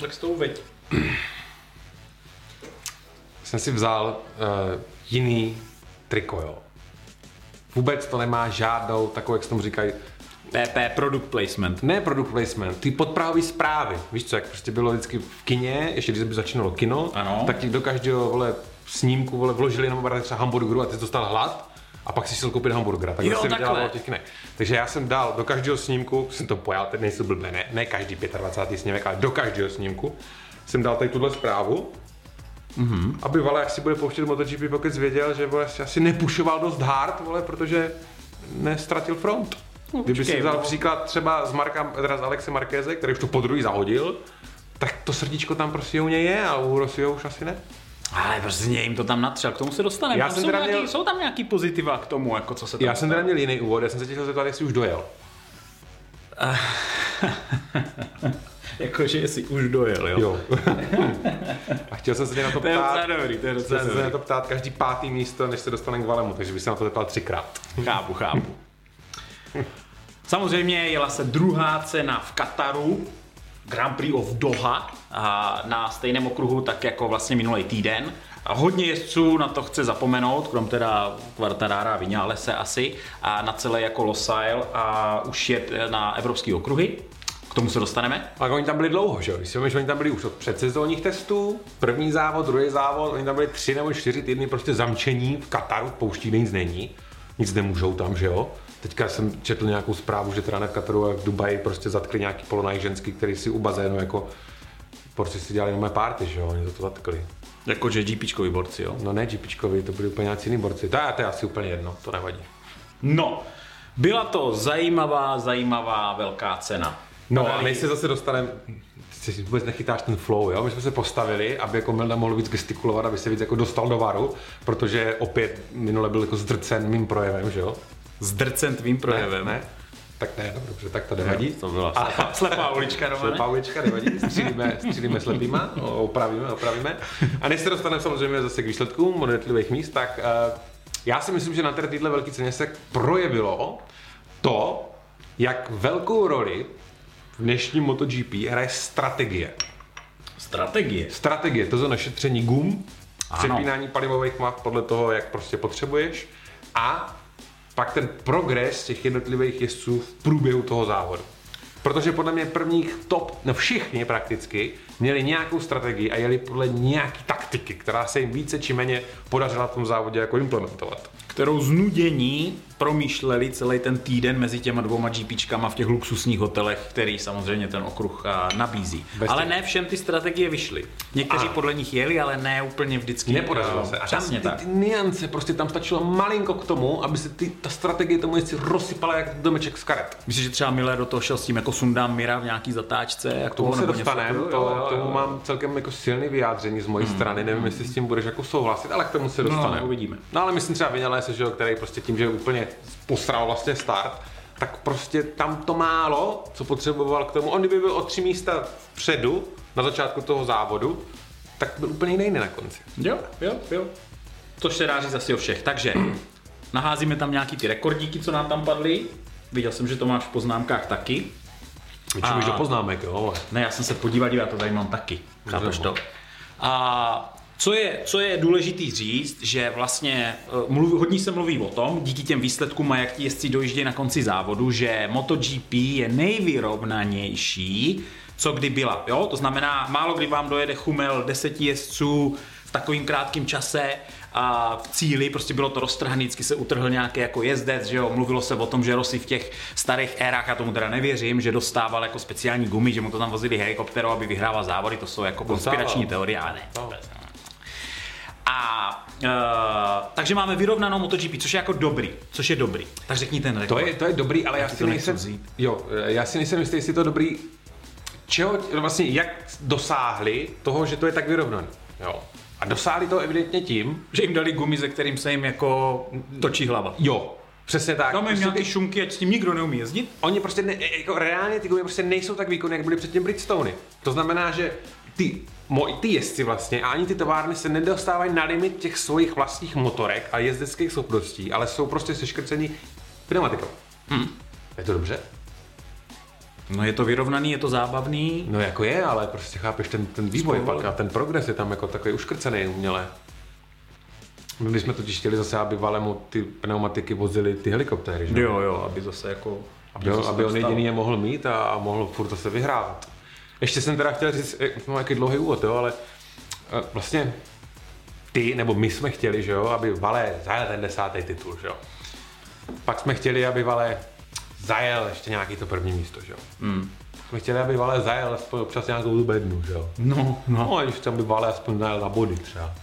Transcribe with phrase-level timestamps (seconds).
[0.00, 0.60] Tak s tou veď.
[3.44, 4.16] Jsem si vzal
[4.76, 5.56] uh, jiný
[6.08, 6.58] triko, jo.
[7.74, 9.92] Vůbec to nemá žádnou takovou, jak se tomu říkají,
[10.48, 11.82] PP, product placement.
[11.82, 13.96] ne product placement, ty podprávové zprávy.
[14.12, 17.42] Víš co, jak prostě bylo vždycky v kině, ještě když by začínalo kino, Ano.
[17.46, 18.54] tak ti do každého vole,
[18.86, 21.67] snímku vole, vložili jenom třeba hamburgeru a ty jsi dostal hlad
[22.08, 23.14] a pak si šel koupit hamburgera.
[23.14, 24.20] Tak Jo, dělalo v těch.
[24.56, 27.86] Takže já jsem dal do každého snímku, jsem to pojal, teď nejsou blbé, ne, ne
[27.86, 28.78] každý 25.
[28.78, 30.16] snímek, ale do každého snímku
[30.66, 31.92] jsem dal tady tuhle zprávu,
[32.78, 33.18] mm-hmm.
[33.22, 36.80] aby vole, jak si bude pouštět MotoGP Pockets věděl, že vole, si asi nepušoval dost
[36.80, 37.92] hard, vole, protože
[38.52, 39.56] nestratil front.
[40.04, 40.60] Kdyby si vzal no.
[40.60, 44.16] příklad třeba z, Marka, teda z Alexe Markéze, který už to po druhý zahodil,
[44.78, 47.56] tak to srdíčko tam prostě u něj je a u Rossiho už asi ne.
[48.12, 50.18] Ale prostě jim to tam natřel, k tomu se dostaneme.
[50.20, 52.66] Já Tam jsem jsou, teda nějaký, měl- jsou tam nějaký pozitiva k tomu, jako co
[52.66, 54.64] se tam Já jsem teda měl jiný úvod, já jsem se tě chtěl zeptat, jestli
[54.64, 55.04] už dojel.
[58.78, 60.18] Jakože jsi už dojel, jo?
[60.20, 60.40] Jo.
[61.90, 63.88] a chtěl jsem se tě na to To je ptát, dobrý, to je docela jsem
[63.88, 64.12] se na dobrý.
[64.12, 66.84] to ptát každý pátý místo, než se dostaneme k Valemu, takže bych se na to
[66.84, 67.60] zeptal třikrát.
[67.84, 68.56] Chápu, chápu.
[70.28, 73.06] Samozřejmě jela se druhá cena v Kataru,
[73.68, 74.90] Grand Prix of Doha,
[75.64, 78.12] na stejném okruhu tak jako vlastně minulý týden.
[78.46, 83.52] A hodně jezdců na to chce zapomenout, krom teda Quartarara a Vinalese asi, a na
[83.52, 86.98] celé jako Losail a už jet na evropský okruhy.
[87.50, 88.30] K tomu se dostaneme.
[88.38, 89.38] Ale oni tam byli dlouho, že jo?
[89.38, 93.34] Když si oni tam byli už od předsezónních testů, první závod, druhý závod, oni tam
[93.34, 96.90] byli tři nebo čtyři týdny prostě zamčení v Kataru, v pouští nic není,
[97.38, 98.48] nic nemůžou tam, že jo?
[98.80, 102.20] Teďka jsem četl nějakou zprávu, že teda ne v Kataru, ale v Dubaji prostě zatkli
[102.20, 104.28] nějaký polonaj ženský, který si u bazénu jako
[105.14, 106.46] prostě si dělali nové party, že jo?
[106.46, 107.24] Oni to, to zatkli.
[107.66, 108.96] Jakože GPčkový borci, jo?
[109.02, 110.88] No ne GPčkovi, to byli úplně nějaký jiný borci.
[110.88, 112.40] To je, to je asi úplně jedno, to nevadí.
[113.02, 113.42] No,
[113.96, 117.00] byla to zajímavá, zajímavá velká cena.
[117.30, 118.48] No a než se zase dostaneme,
[119.24, 120.64] ty si vůbec nechytáš ten flow, jo?
[120.64, 123.88] My jsme se postavili, aby jako Milda mohl víc gestikulovat, aby se víc jako dostal
[123.88, 124.34] do varu,
[124.64, 127.76] protože opět minule byl jako zdrcen mým projevem, že jo?
[128.20, 129.46] Zdrcen tvým projevem.
[129.46, 129.60] Ne?
[130.18, 131.48] Tak ne, no, dobře, tak to nevadí.
[131.48, 133.28] To byla slepá, slepá ulička, Romane.
[133.28, 136.96] Slepá ulička, nevadí, střílíme, střílíme slepýma, opravíme, opravíme.
[137.40, 140.20] A než se dostaneme samozřejmě zase k výsledkům od jednotlivých míst, tak
[140.52, 140.58] uh,
[141.06, 143.78] já si myslím, že na této velké ceně se projevilo
[144.40, 144.90] to,
[145.38, 146.66] jak velkou roli
[147.38, 149.54] v dnešním MotoGP hraje strategie.
[150.38, 151.10] Strategie.
[151.10, 152.84] Strategie, to je našetření gum,
[153.30, 153.38] Ano.
[153.38, 156.28] přepínání palivových map podle toho, jak prostě potřebuješ
[156.74, 157.16] a
[157.78, 161.22] pak ten progres těch jednotlivých jezdců v průběhu toho závodu.
[161.82, 167.24] Protože podle mě prvních top, no všichni prakticky, měli nějakou strategii a jeli podle nějaký
[167.26, 171.10] taktiky, která se jim více či méně podařila v tom závodě jako implementovat.
[171.26, 177.18] Kterou znudění promýšleli celý ten týden mezi těma dvouma GPčkama v těch luxusních hotelech, který
[177.18, 179.04] samozřejmě ten okruh a, nabízí.
[179.18, 180.84] Bez ale těch- ne všem ty strategie vyšly.
[181.14, 181.54] Někteří Ano.
[181.54, 183.32] podle nich jeli, ale ne úplně vždycky.
[183.32, 183.98] Nepodařilo eh, se.
[183.98, 184.60] A tam ty, tak.
[184.60, 188.56] ty niance, prostě tam stačilo malinko k tomu, aby se ty, ta strategie tomu jezdci
[188.60, 190.18] rozsypala jak domeček z karet.
[190.26, 193.34] Myslíš, že třeba Miller do toho šel s tím, jako sundám Mira v nějaký zatáčce?
[193.34, 196.86] Jak K tomu se dostaneme, to, Jo, jo, tomu mám celkem jako silný vyjádření z
[196.86, 199.82] mojí strany, nevím, jestli s tím budeš jako souhlasit, ale k tomu se dostaneme.
[199.82, 200.16] uvidíme.
[200.32, 202.67] No ale myslím třeba Vinalese, že jo, který prostě tím, že úplně
[203.06, 204.22] posral vlastně start,
[204.58, 208.64] tak prostě tam to málo, co potřeboval k tomu, on kdyby byl o tři místa
[208.92, 209.44] vpředu
[209.76, 211.04] na začátku toho závodu,
[211.58, 212.80] tak byl úplně jiný na konci.
[212.96, 213.84] Jo, jo, jo.
[214.60, 215.62] Což se dá říct asi o všech.
[215.62, 215.94] Takže
[216.72, 219.06] naházíme tam nějaký ty rekordíky, co nám tam padly.
[219.52, 221.24] Viděl jsem, že to máš v poznámkách taky.
[222.14, 223.40] Vyčím už do poznámek, jo, ale.
[223.52, 225.20] Ne, já jsem se podíval, já to tady mám taky.
[225.48, 225.94] Chápeš to?
[226.60, 231.68] A co je, co je důležitý říct, že vlastně eh, mluví, hodně se mluví o
[231.68, 236.08] tom, díky těm výsledkům a jak ti jezdci dojíždějí na konci závodu, že MotoGP je
[236.08, 238.04] nejvyrovnanější,
[238.36, 239.04] co kdy byla.
[239.06, 239.26] Jo?
[239.30, 243.94] To znamená, málo kdy vám dojede chumel deseti jezdců v takovým krátkém čase
[244.32, 248.10] a v cíli, prostě bylo to roztrhané, vždycky se utrhl nějaký jako jezdec, že jo,
[248.14, 251.52] mluvilo se o tom, že Rossi v těch starých érách, já tomu teda nevěřím, že
[251.52, 255.24] dostával jako speciální gumy, že mu to tam vozili helikopterou, aby vyhrával závody, to jsou
[255.24, 256.82] jako konspirační teorie, ale ne.
[256.82, 257.17] vůbec.
[258.50, 259.28] A uh,
[260.14, 262.86] takže máme vyrovnanou MotoGP, což je jako dobrý, což je dobrý.
[263.06, 263.80] Tak řekni ten rekord.
[263.80, 265.42] To je, to je dobrý, ale já si nejsem, vzít.
[265.58, 267.36] jo, já si nejsem jistý, jestli to dobrý,
[268.26, 269.28] čeho, vlastně jak
[269.60, 271.66] dosáhli toho, že to je tak vyrovnaný,
[272.00, 272.20] jo.
[272.60, 276.06] A dosáhli to evidentně tím, Že jim dali gumy, ze kterým se jim jako
[276.42, 276.94] točí hlava.
[276.98, 277.34] jo,
[277.66, 278.12] přesně tak.
[278.12, 280.10] Tam Prostě nějaký ty- šumky, ať s tím nikdo neumí jezdit.
[280.20, 283.70] oni prostě ne, jako reálně ty gumy prostě nejsou tak výkonné, jak byly předtím Bridgestone.
[284.02, 284.72] To znamená, že
[285.16, 289.36] ty, mo, ty jezdci vlastně a ani ty továrny se nedostávají na limit těch svých
[289.36, 292.70] vlastních motorek a jezdeckých schopností, ale jsou prostě seškrcení
[293.28, 293.66] pneumatikou.
[294.10, 294.26] Hm.
[294.78, 295.18] Je to dobře?
[296.70, 298.46] No je to vyrovnaný, je to zábavný.
[298.50, 300.76] No jako je, ale prostě chápeš ten, ten vývoj Spolu.
[300.76, 303.06] pak a ten progres je tam jako takový uškrcený uměle.
[304.60, 308.40] My bychom totiž chtěli zase, aby Valemu ty pneumatiky vozily ty helikoptéry, že?
[308.40, 309.58] Jo, jo, aby zase jako...
[309.94, 313.08] Aby, jo, zase aby on jediný je mohl mít a, a mohl furt zase vyhrávat.
[313.60, 315.92] Ještě jsem teda chtěl říct, eh, no jaký dlouhý úvod, jo, ale
[316.72, 317.34] eh, vlastně
[318.32, 321.76] ty, nebo my jsme chtěli, že jo, aby Vale zajel ten desátý titul, že jo.
[322.84, 323.98] Pak jsme chtěli, aby Vale
[324.64, 326.38] zajel ještě nějaký to první místo, že jo.
[326.60, 326.90] Mm.
[327.28, 329.90] Jsme chtěli, aby Vale zajel aspoň občas nějakou tu bednu, že jo.
[329.98, 330.42] No, no.
[330.48, 332.74] No, a když chci, aby Vale aspoň zajel na body třeba.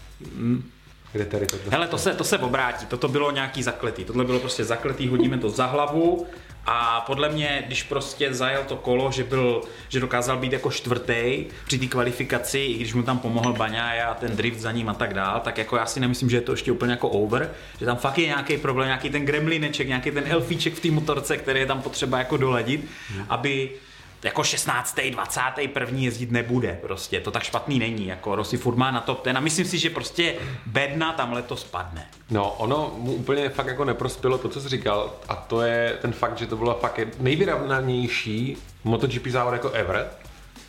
[1.11, 4.39] Kde tady to Hele, to se, to se obrátí, toto bylo nějaký zakletý, tohle bylo
[4.39, 6.27] prostě zakletý, hodíme to za hlavu
[6.65, 11.45] a podle mě, když prostě zajel to kolo, že, byl, že dokázal být jako čtvrtý
[11.65, 14.93] při té kvalifikaci, i když mu tam pomohl Baňája a ten drift za ním a
[14.93, 17.85] tak dál, tak jako já si nemyslím, že je to ještě úplně jako over, že
[17.85, 21.59] tam fakt je nějaký problém, nějaký ten gremlineček, nějaký ten elfíček v té motorce, který
[21.59, 22.85] je tam potřeba jako doladit,
[23.29, 23.69] aby
[24.25, 24.99] jako 16.
[25.11, 25.99] 21.
[25.99, 29.39] jezdit nebude prostě, to tak špatný není, jako Rossi furt má na top ten a
[29.39, 30.35] myslím si, že prostě
[30.65, 32.07] bedna tam letos padne.
[32.29, 36.13] No, ono mu úplně fakt jako neprospělo to, co jsi říkal, a to je ten
[36.13, 40.07] fakt, že to byla fakt nejvyrovnanější MotoGP závod jako ever.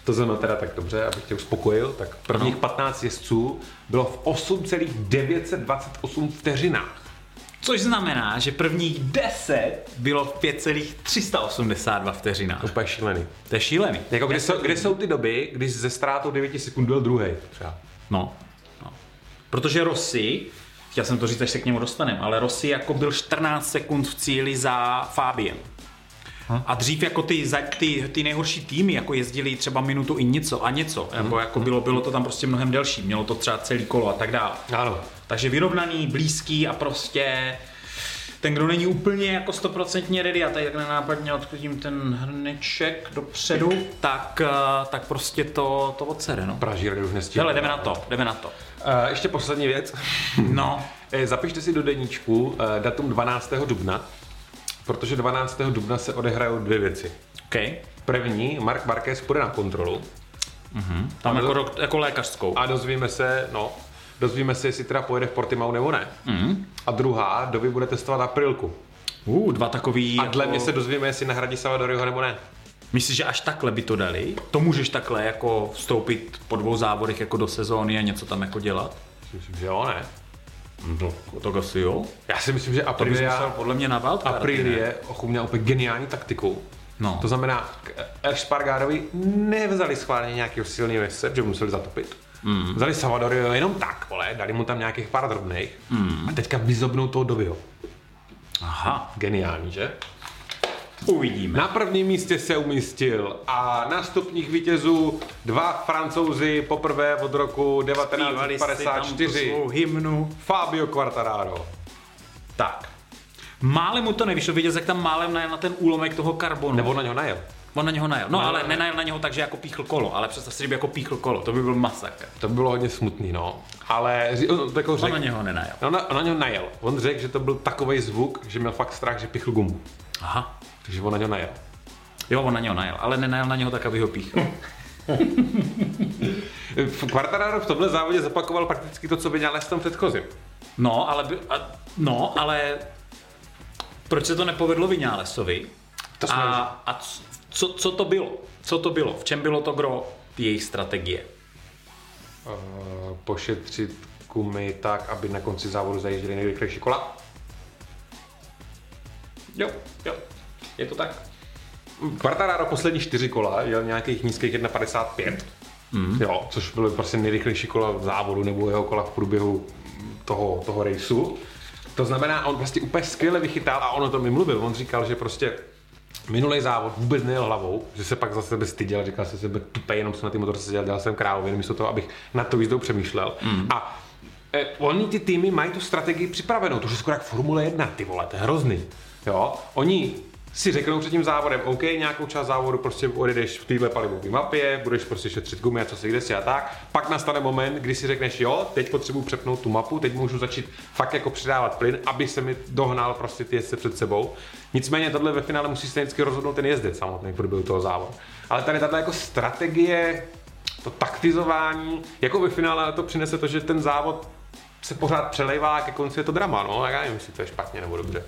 [0.05, 2.61] To znamená teda tak dobře, abych tě uspokojil, tak prvních Ano.
[2.61, 7.06] 15 jezdců bylo v 8,928 vteřinách.
[7.67, 12.65] Což znamená, že prvních 10 bylo v 5,382 vteřinách.
[12.65, 13.27] Úplně šílený.
[13.49, 13.99] To je šílený.
[14.11, 17.75] Jako kde, jsou, kde jsou ty doby, když ze ztrátou 9 sekund byl druhý třeba?
[18.11, 18.33] No,
[18.85, 18.93] no.
[19.51, 20.43] Protože Rossi,
[20.91, 24.09] chtěl jsem to říct, až se k němu dostaneme, ale Rossi jako byl 14 sekund
[24.09, 25.57] v cíli za Fabiem.
[26.67, 30.65] A dřív jako ty, za- ty, ty nejhorší týmy jako jezdili třeba minutu i něco
[30.65, 33.87] a něco, jako, jako bylo, bylo to tam prostě mnohem delší, mělo to třeba celý
[33.87, 34.57] kolo a tak dále.
[34.73, 34.99] Ano.
[35.27, 37.57] Takže vyrovnaný, blízký a prostě
[38.41, 43.73] ten, kdo není úplně jako stoprocentně ready a tady jak nenápadně odchodím ten hrneček dopředu,
[44.01, 46.57] tak, eh, tak prostě to, to odsere, no.
[46.57, 47.43] Pražír už nestihl.
[47.43, 48.49] Hele, jdeme na to, jdeme na to.
[48.49, 49.95] Uh, ještě poslední věc.
[50.53, 50.83] No,
[51.13, 53.53] Eh, Zapište si do deníčku eh, datum 12.
[53.67, 54.07] dubna,
[54.87, 55.61] protože 12.
[55.71, 57.13] dubna se odehrajou dvě věci.
[57.45, 57.57] OK.
[58.05, 60.01] První, Mark Marquez půjde na kontrolu
[61.23, 62.59] Tam A jako, do- rok- jako lékařskou.
[62.59, 63.73] a dozvíme se, no,
[64.21, 66.09] dozvíme se, jestli teda pojede v Portimao nebo ne.
[66.25, 66.67] Mhm.
[66.87, 68.73] A druhá, Doby bude testovat aprilku.
[69.25, 70.19] Uh, dva takový...
[70.21, 70.51] A dle jako...
[70.51, 72.35] mě se dozvíme, jestli nahradí Salvadoriho nebo ne.
[72.93, 74.35] Myslíš, že až takhle by to dali?
[74.51, 78.61] To můžeš takhle jako vstoupit po dvou závodech jako do sezóny a něco tam jako
[78.61, 78.97] dělat?
[79.33, 80.07] Myslím, že jo, ne.
[81.01, 82.05] No, to asi jo.
[82.29, 84.31] Já si myslím, že To Aprilia, podle mě na ne?
[84.31, 86.63] Aprilie Ochu měl úplně geniální taktiku.
[87.01, 87.19] No.
[87.23, 87.93] To znamená, k
[88.23, 89.03] Espargarovi
[89.35, 92.17] nevzali schválně nějakého silného jezdce, že museli zatopit.
[92.43, 92.75] Mm.
[92.75, 96.29] Vzali Salvadorio jenom tak, vole, dali mu tam nějakých pár drobných mm.
[96.29, 97.57] a teďka vyzobnou toho Dobyho.
[98.63, 99.93] Aha, Geniální, že?
[101.07, 101.59] uvidíme.
[101.59, 108.59] Na prvním místě se umístil a na stupních vítězů dva francouzi poprvé od roku Zpívali
[108.59, 109.49] si tam tu 1954.
[109.49, 110.31] svou hymnu.
[110.39, 111.67] Fabio Quartararo.
[112.57, 112.89] Tak.
[113.61, 116.77] Málem mu to nevyšlo, vidět, jak tam málem najel na ten úlomek toho karbonu.
[116.77, 117.39] Nebo na něho najel.
[117.77, 118.27] On na něho najel.
[118.31, 118.69] No, No, ale ne.
[118.69, 121.17] nenajel na něho tak, že jako píchl kolo, ale představ si, že by jako píchl
[121.17, 122.25] kolo, to by byl masakr.
[122.41, 123.63] To by bylo hodně smutný, no.
[123.89, 125.73] Ale on jako On na něho nenajel.
[125.83, 126.65] On na, on na něho najel.
[126.81, 129.81] On řekl, že to byl takový zvuk, že měl fakt strach, že pichl gumu.
[130.23, 130.59] Aha.
[130.83, 131.49] Takže on na něho najel.
[132.31, 134.41] Jo, on na něho najel, ale nenajel na něho tak, aby ho píchl.
[136.77, 140.23] V Quartararo v tomhle závodě zopakoval prakticky to, co by dělal v tom předchozím.
[140.79, 141.55] No, ale, by, a,
[141.97, 142.75] no, ale
[144.09, 145.67] proč se to nepovedlo Vinálesovi?
[146.19, 147.01] To jsme a, a
[147.57, 148.33] co, co to bylo?
[148.63, 149.17] Co to bylo?
[149.19, 150.09] V čem bylo to gro
[150.39, 151.25] jejich strategie?
[152.47, 157.17] Uh, pošetřit gumy tak, aby na konci závodu zajížděli nejrychlejší kola.
[159.57, 159.71] Jo,
[160.05, 160.15] jo,
[160.79, 161.23] je to tak.
[162.19, 165.39] Quartararo poslední čtyři kola jel nějakých nízkých 1,55.
[165.93, 166.23] Mm.
[166.23, 169.67] Jo, což bylo prostě nejrychlejší kola v závodu nebo jeho kola v průběhu
[170.25, 171.39] toho, toho rejsu.
[171.95, 174.65] To znamená, on vlastně úplně skvěle vychytal a on o tom mi mluvil.
[174.65, 175.59] On říkal, že prostě
[176.31, 179.99] minulý závod vůbec nejel hlavou, že se pak za sebe styděl, říkal se sebe tupej,
[179.99, 182.79] jenom jsem na té motorce seděl, dělal jsem králově, místo toho, abych na to jízdou
[182.79, 183.35] přemýšlel.
[183.43, 183.67] Mm.
[183.71, 184.01] A
[184.53, 188.05] eh, oni ty týmy mají tu strategii připravenou, to je skoro jak Formule 1, ty
[188.05, 188.85] vole, to je hrozný.
[189.27, 189.55] Jo?
[189.75, 190.15] Oni
[190.57, 194.81] si řeknou před tím závodem, OK, nějakou část závodu prostě odjedeš v téhle palivové mapě,
[194.85, 196.77] budeš prostě šetřit gumy a co si kde si a tak.
[196.93, 200.71] Pak nastane moment, kdy si řekneš, jo, teď potřebuji přepnout tu mapu, teď můžu začít
[200.95, 204.33] fakt jako přidávat plyn, aby se mi dohnal prostě ty jezdce před sebou.
[204.75, 208.11] Nicméně tohle ve finále musí se vždycky rozhodnout ten jezdec samotný v průběhu toho závodu.
[208.51, 210.27] Ale tady tato jako strategie,
[210.85, 214.29] to taktizování, jako ve finále to přinese to, že ten závod
[214.83, 217.49] se pořád přelejvá ke konci je to drama, no, tak já nevím, jestli to je
[217.49, 218.25] špatně nebo dobře.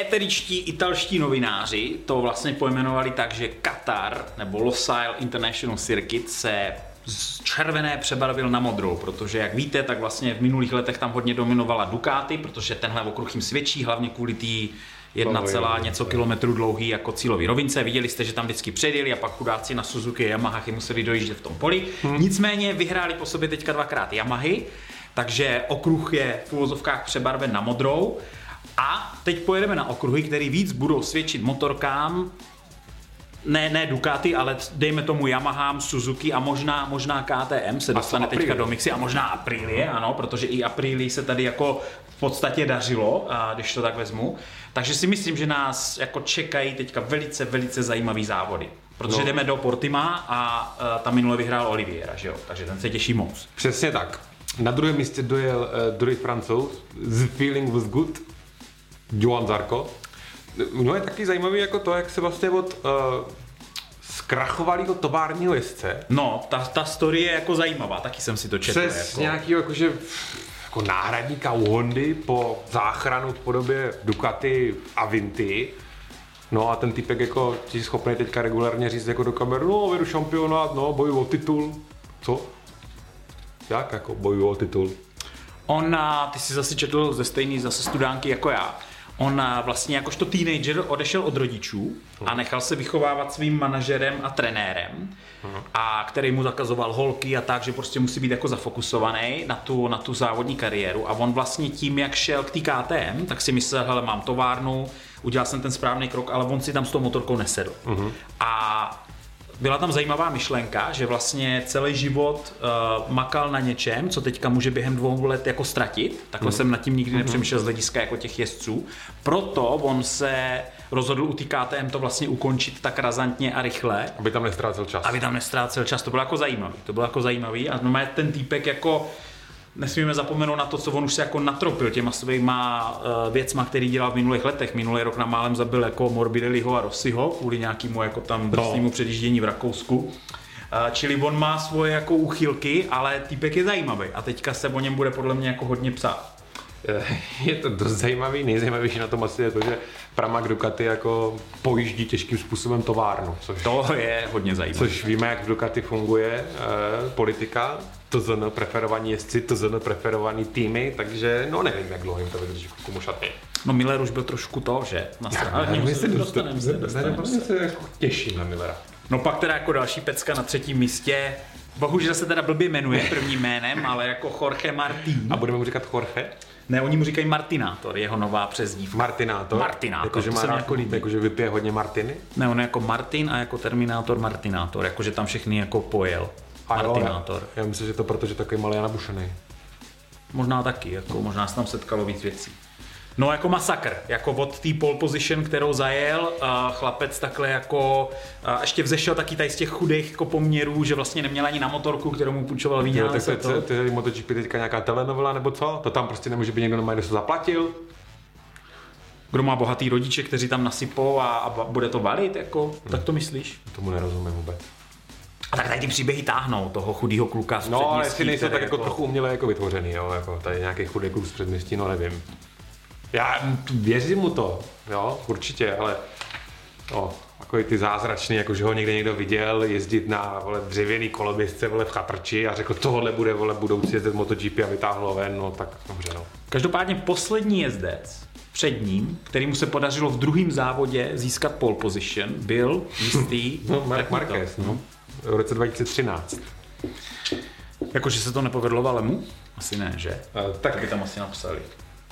[0.00, 6.72] Éteričtí italští novináři to vlastně pojmenovali tak, že Qatar nebo Losail International Circuit se
[7.06, 11.34] z červené přebarvil na modrou, protože jak víte, tak vlastně v minulých letech tam hodně
[11.34, 14.74] dominovala Ducati, protože tenhle okruh jim svědčí, hlavně kvůli té
[15.14, 17.82] jedna celá něco kilometru dlouhý jako cílový rovince.
[17.82, 21.36] Viděli jste, že tam vždycky předjeli a pak chudáci na Suzuki a Yamaha museli dojíždět
[21.36, 21.84] v tom poli.
[22.02, 22.20] Hmm.
[22.20, 24.62] Nicméně vyhráli po sobě teďka dvakrát Yamahy,
[25.14, 28.18] takže okruh je v úvozovkách přebarven na modrou.
[28.76, 32.32] A teď pojedeme na okruhy, které víc budou svědčit motorkám,
[33.44, 38.54] ne, ne Ducati, ale dejme tomu Yamaha, Suzuki a možná, možná KTM se dostane teďka
[38.54, 43.26] do mixy a možná Aprilie, ano, protože i Aprilie se tady jako v podstatě dařilo,
[43.28, 44.36] a když to tak vezmu.
[44.72, 48.68] Takže si myslím, že nás jako čekají teďka velice, velice zajímavý závody.
[48.98, 49.24] Protože no.
[49.24, 52.34] jdeme do Portima a uh, tam minule vyhrál Oliviera, že jo?
[52.48, 53.48] Takže ten se těší moc.
[53.54, 54.20] Přesně tak.
[54.58, 58.18] Na druhém místě dojel uh, druhý francouz, The Feeling Was Good,
[59.12, 59.90] Joan Zarko.
[60.82, 62.90] No je taky zajímavý jako to, jak se vlastně od uh,
[64.02, 66.04] zkrachovalého továrního jezdce.
[66.08, 68.80] No, ta, ta story je jako zajímavá, taky jsem si to četl.
[68.80, 69.20] Přes jako.
[69.20, 69.92] nějakého jakože
[70.64, 75.68] jako náhradníka u Hondy po záchranu v podobě Ducati a Vinty.
[76.50, 80.04] No a ten typek jako ti schopný teďka regulárně říct jako do kamery, no vedu
[80.04, 81.74] šampionát, no bojuju o titul.
[82.20, 82.40] Co?
[83.70, 84.90] Jak jako bojuju o titul?
[85.66, 85.96] On,
[86.32, 88.78] ty si zase četl ze stejný zase studánky jako já.
[89.16, 91.92] On vlastně jakožto teenager odešel od rodičů
[92.26, 95.14] a nechal se vychovávat svým manažerem a trenérem,
[95.74, 99.88] a který mu zakazoval holky a tak, že prostě musí být jako zafokusovaný na tu,
[99.88, 101.08] na tu závodní kariéru.
[101.08, 104.86] A on vlastně tím, jak šel k té KTM, tak si myslel, hele, mám továrnu,
[105.22, 107.72] udělal jsem ten správný krok, ale on si tam s tou motorkou nesedl.
[107.86, 108.12] Uh-huh.
[108.40, 109.01] A
[109.62, 114.70] byla tam zajímavá myšlenka, že vlastně celý život uh, makal na něčem, co teďka může
[114.70, 116.24] během dvou let jako ztratit.
[116.30, 116.52] Takhle mm.
[116.52, 118.86] jsem nad tím nikdy nepřemýšlel z hlediska jako těch jezdců.
[119.22, 124.06] Proto on se rozhodl u té KTM to vlastně ukončit tak razantně a rychle.
[124.18, 125.04] Aby tam nestrácel čas.
[125.04, 126.02] Aby tam nestrácel čas.
[126.02, 126.74] To bylo jako zajímavý.
[126.84, 127.70] To bylo jako zajímavý.
[127.70, 129.10] A no, ten týpek jako
[129.76, 132.90] nesmíme zapomenout na to, co on už se jako natropil těma svýma
[133.26, 134.74] uh, věcma, který dělal v minulých letech.
[134.74, 138.90] Minulý rok na málem zabil jako Morbidelliho a Rossiho kvůli nějakému jako tam drsnému no.
[138.90, 139.96] předjíždění v Rakousku.
[139.96, 140.12] Uh,
[140.92, 144.94] čili on má svoje jako úchylky, ale týpek je zajímavý a teďka se o něm
[144.94, 146.32] bude podle mě jako hodně psát.
[147.44, 149.78] Je to dost zajímavý, nejzajímavější na tom asi je to, že
[150.14, 153.36] Pramac Ducati jako pojíždí těžkým způsobem továrnu.
[153.40, 154.88] Což, to je hodně zajímavé.
[154.88, 157.78] Což víme, jak v Ducati funguje eh, politika,
[158.12, 162.38] to zn preferovaní jezdci, to zn preferovaný týmy, takže no nevím, jak dlouho jim to
[162.38, 163.28] vydrží kumu šaty.
[163.66, 165.08] No Miller už byl trošku to, že?
[165.20, 167.40] Na ale my se dostaneme se, dostaneme se.
[167.40, 168.76] se jako těším na Millera.
[169.10, 171.34] No pak teda jako další pecka na třetím místě,
[171.76, 175.26] Bohužel se teda blbě jmenuje prvním jménem, ale jako Jorge Martín.
[175.30, 176.26] A budeme mu říkat Jorge?
[176.68, 178.98] Ne, oni mu říkají Martinátor, jeho nová přezdívka.
[178.98, 179.58] Martinátor?
[179.58, 180.06] Martinátor.
[180.06, 182.14] Jakože má rád jako, jakože vypije hodně Martiny?
[182.36, 186.30] Ne, on je jako Martin a jako Terminátor Martinátor, jakože tam všechny jako pojel.
[186.68, 187.42] A Martinátor.
[187.42, 189.32] Jo, já, já myslím, že to proto, že takový malý a nabušený.
[190.32, 192.52] Možná taky, jako možná se tam setkalo víc věcí.
[193.18, 198.10] No jako masakr, jako od té pole position, kterou zajel, a chlapec takhle jako,
[198.44, 201.68] a ještě vzešel taky tady z těch chudých jako poměrů, že vlastně neměl ani na
[201.68, 203.04] motorku, kterou mu půjčoval víně.
[203.04, 205.80] Tak to, to, to je MotoGP teďka nějaká telenovela nebo co?
[205.82, 207.68] To tam prostě nemůže být někdo normálně, kdo se zaplatil?
[209.30, 212.90] Kdo má bohatý rodiče, kteří tam nasypou a, a bude to valit, jako, hmm.
[212.90, 213.60] tak to myslíš?
[213.76, 214.58] Tomu nerozumím vůbec.
[215.52, 218.62] A tak tady ty příběhy táhnou toho chudého kluka z No, ale jestli nejsou tak
[218.62, 221.88] jako, jako trochu uměle jako vytvořený, jo, jako tady nějaký chudý kluk z předměstí, no
[221.88, 222.22] nevím.
[223.12, 223.40] Já
[223.70, 225.96] věřím mu to, jo, určitě, ale
[226.92, 231.68] no, jako ty zázračný, jako že ho někde někdo viděl jezdit na vole, dřevěný koloběžce
[231.68, 235.50] vole, v chatrči a řekl, tohle bude vole, budoucí jezdec MotoGP a vytáhlo ven, no
[235.50, 236.26] tak dobře, no.
[236.48, 242.28] Každopádně poslední jezdec před ním, který mu se podařilo v druhém závodě získat pole position,
[242.36, 244.78] byl jistý no, Mark Marquez, no.
[245.22, 246.40] V roce 2013.
[247.94, 249.24] Jakože se to nepovedlo Valemu?
[249.56, 250.20] Asi ne, že?
[250.48, 251.62] Uh, tak by tam asi napsali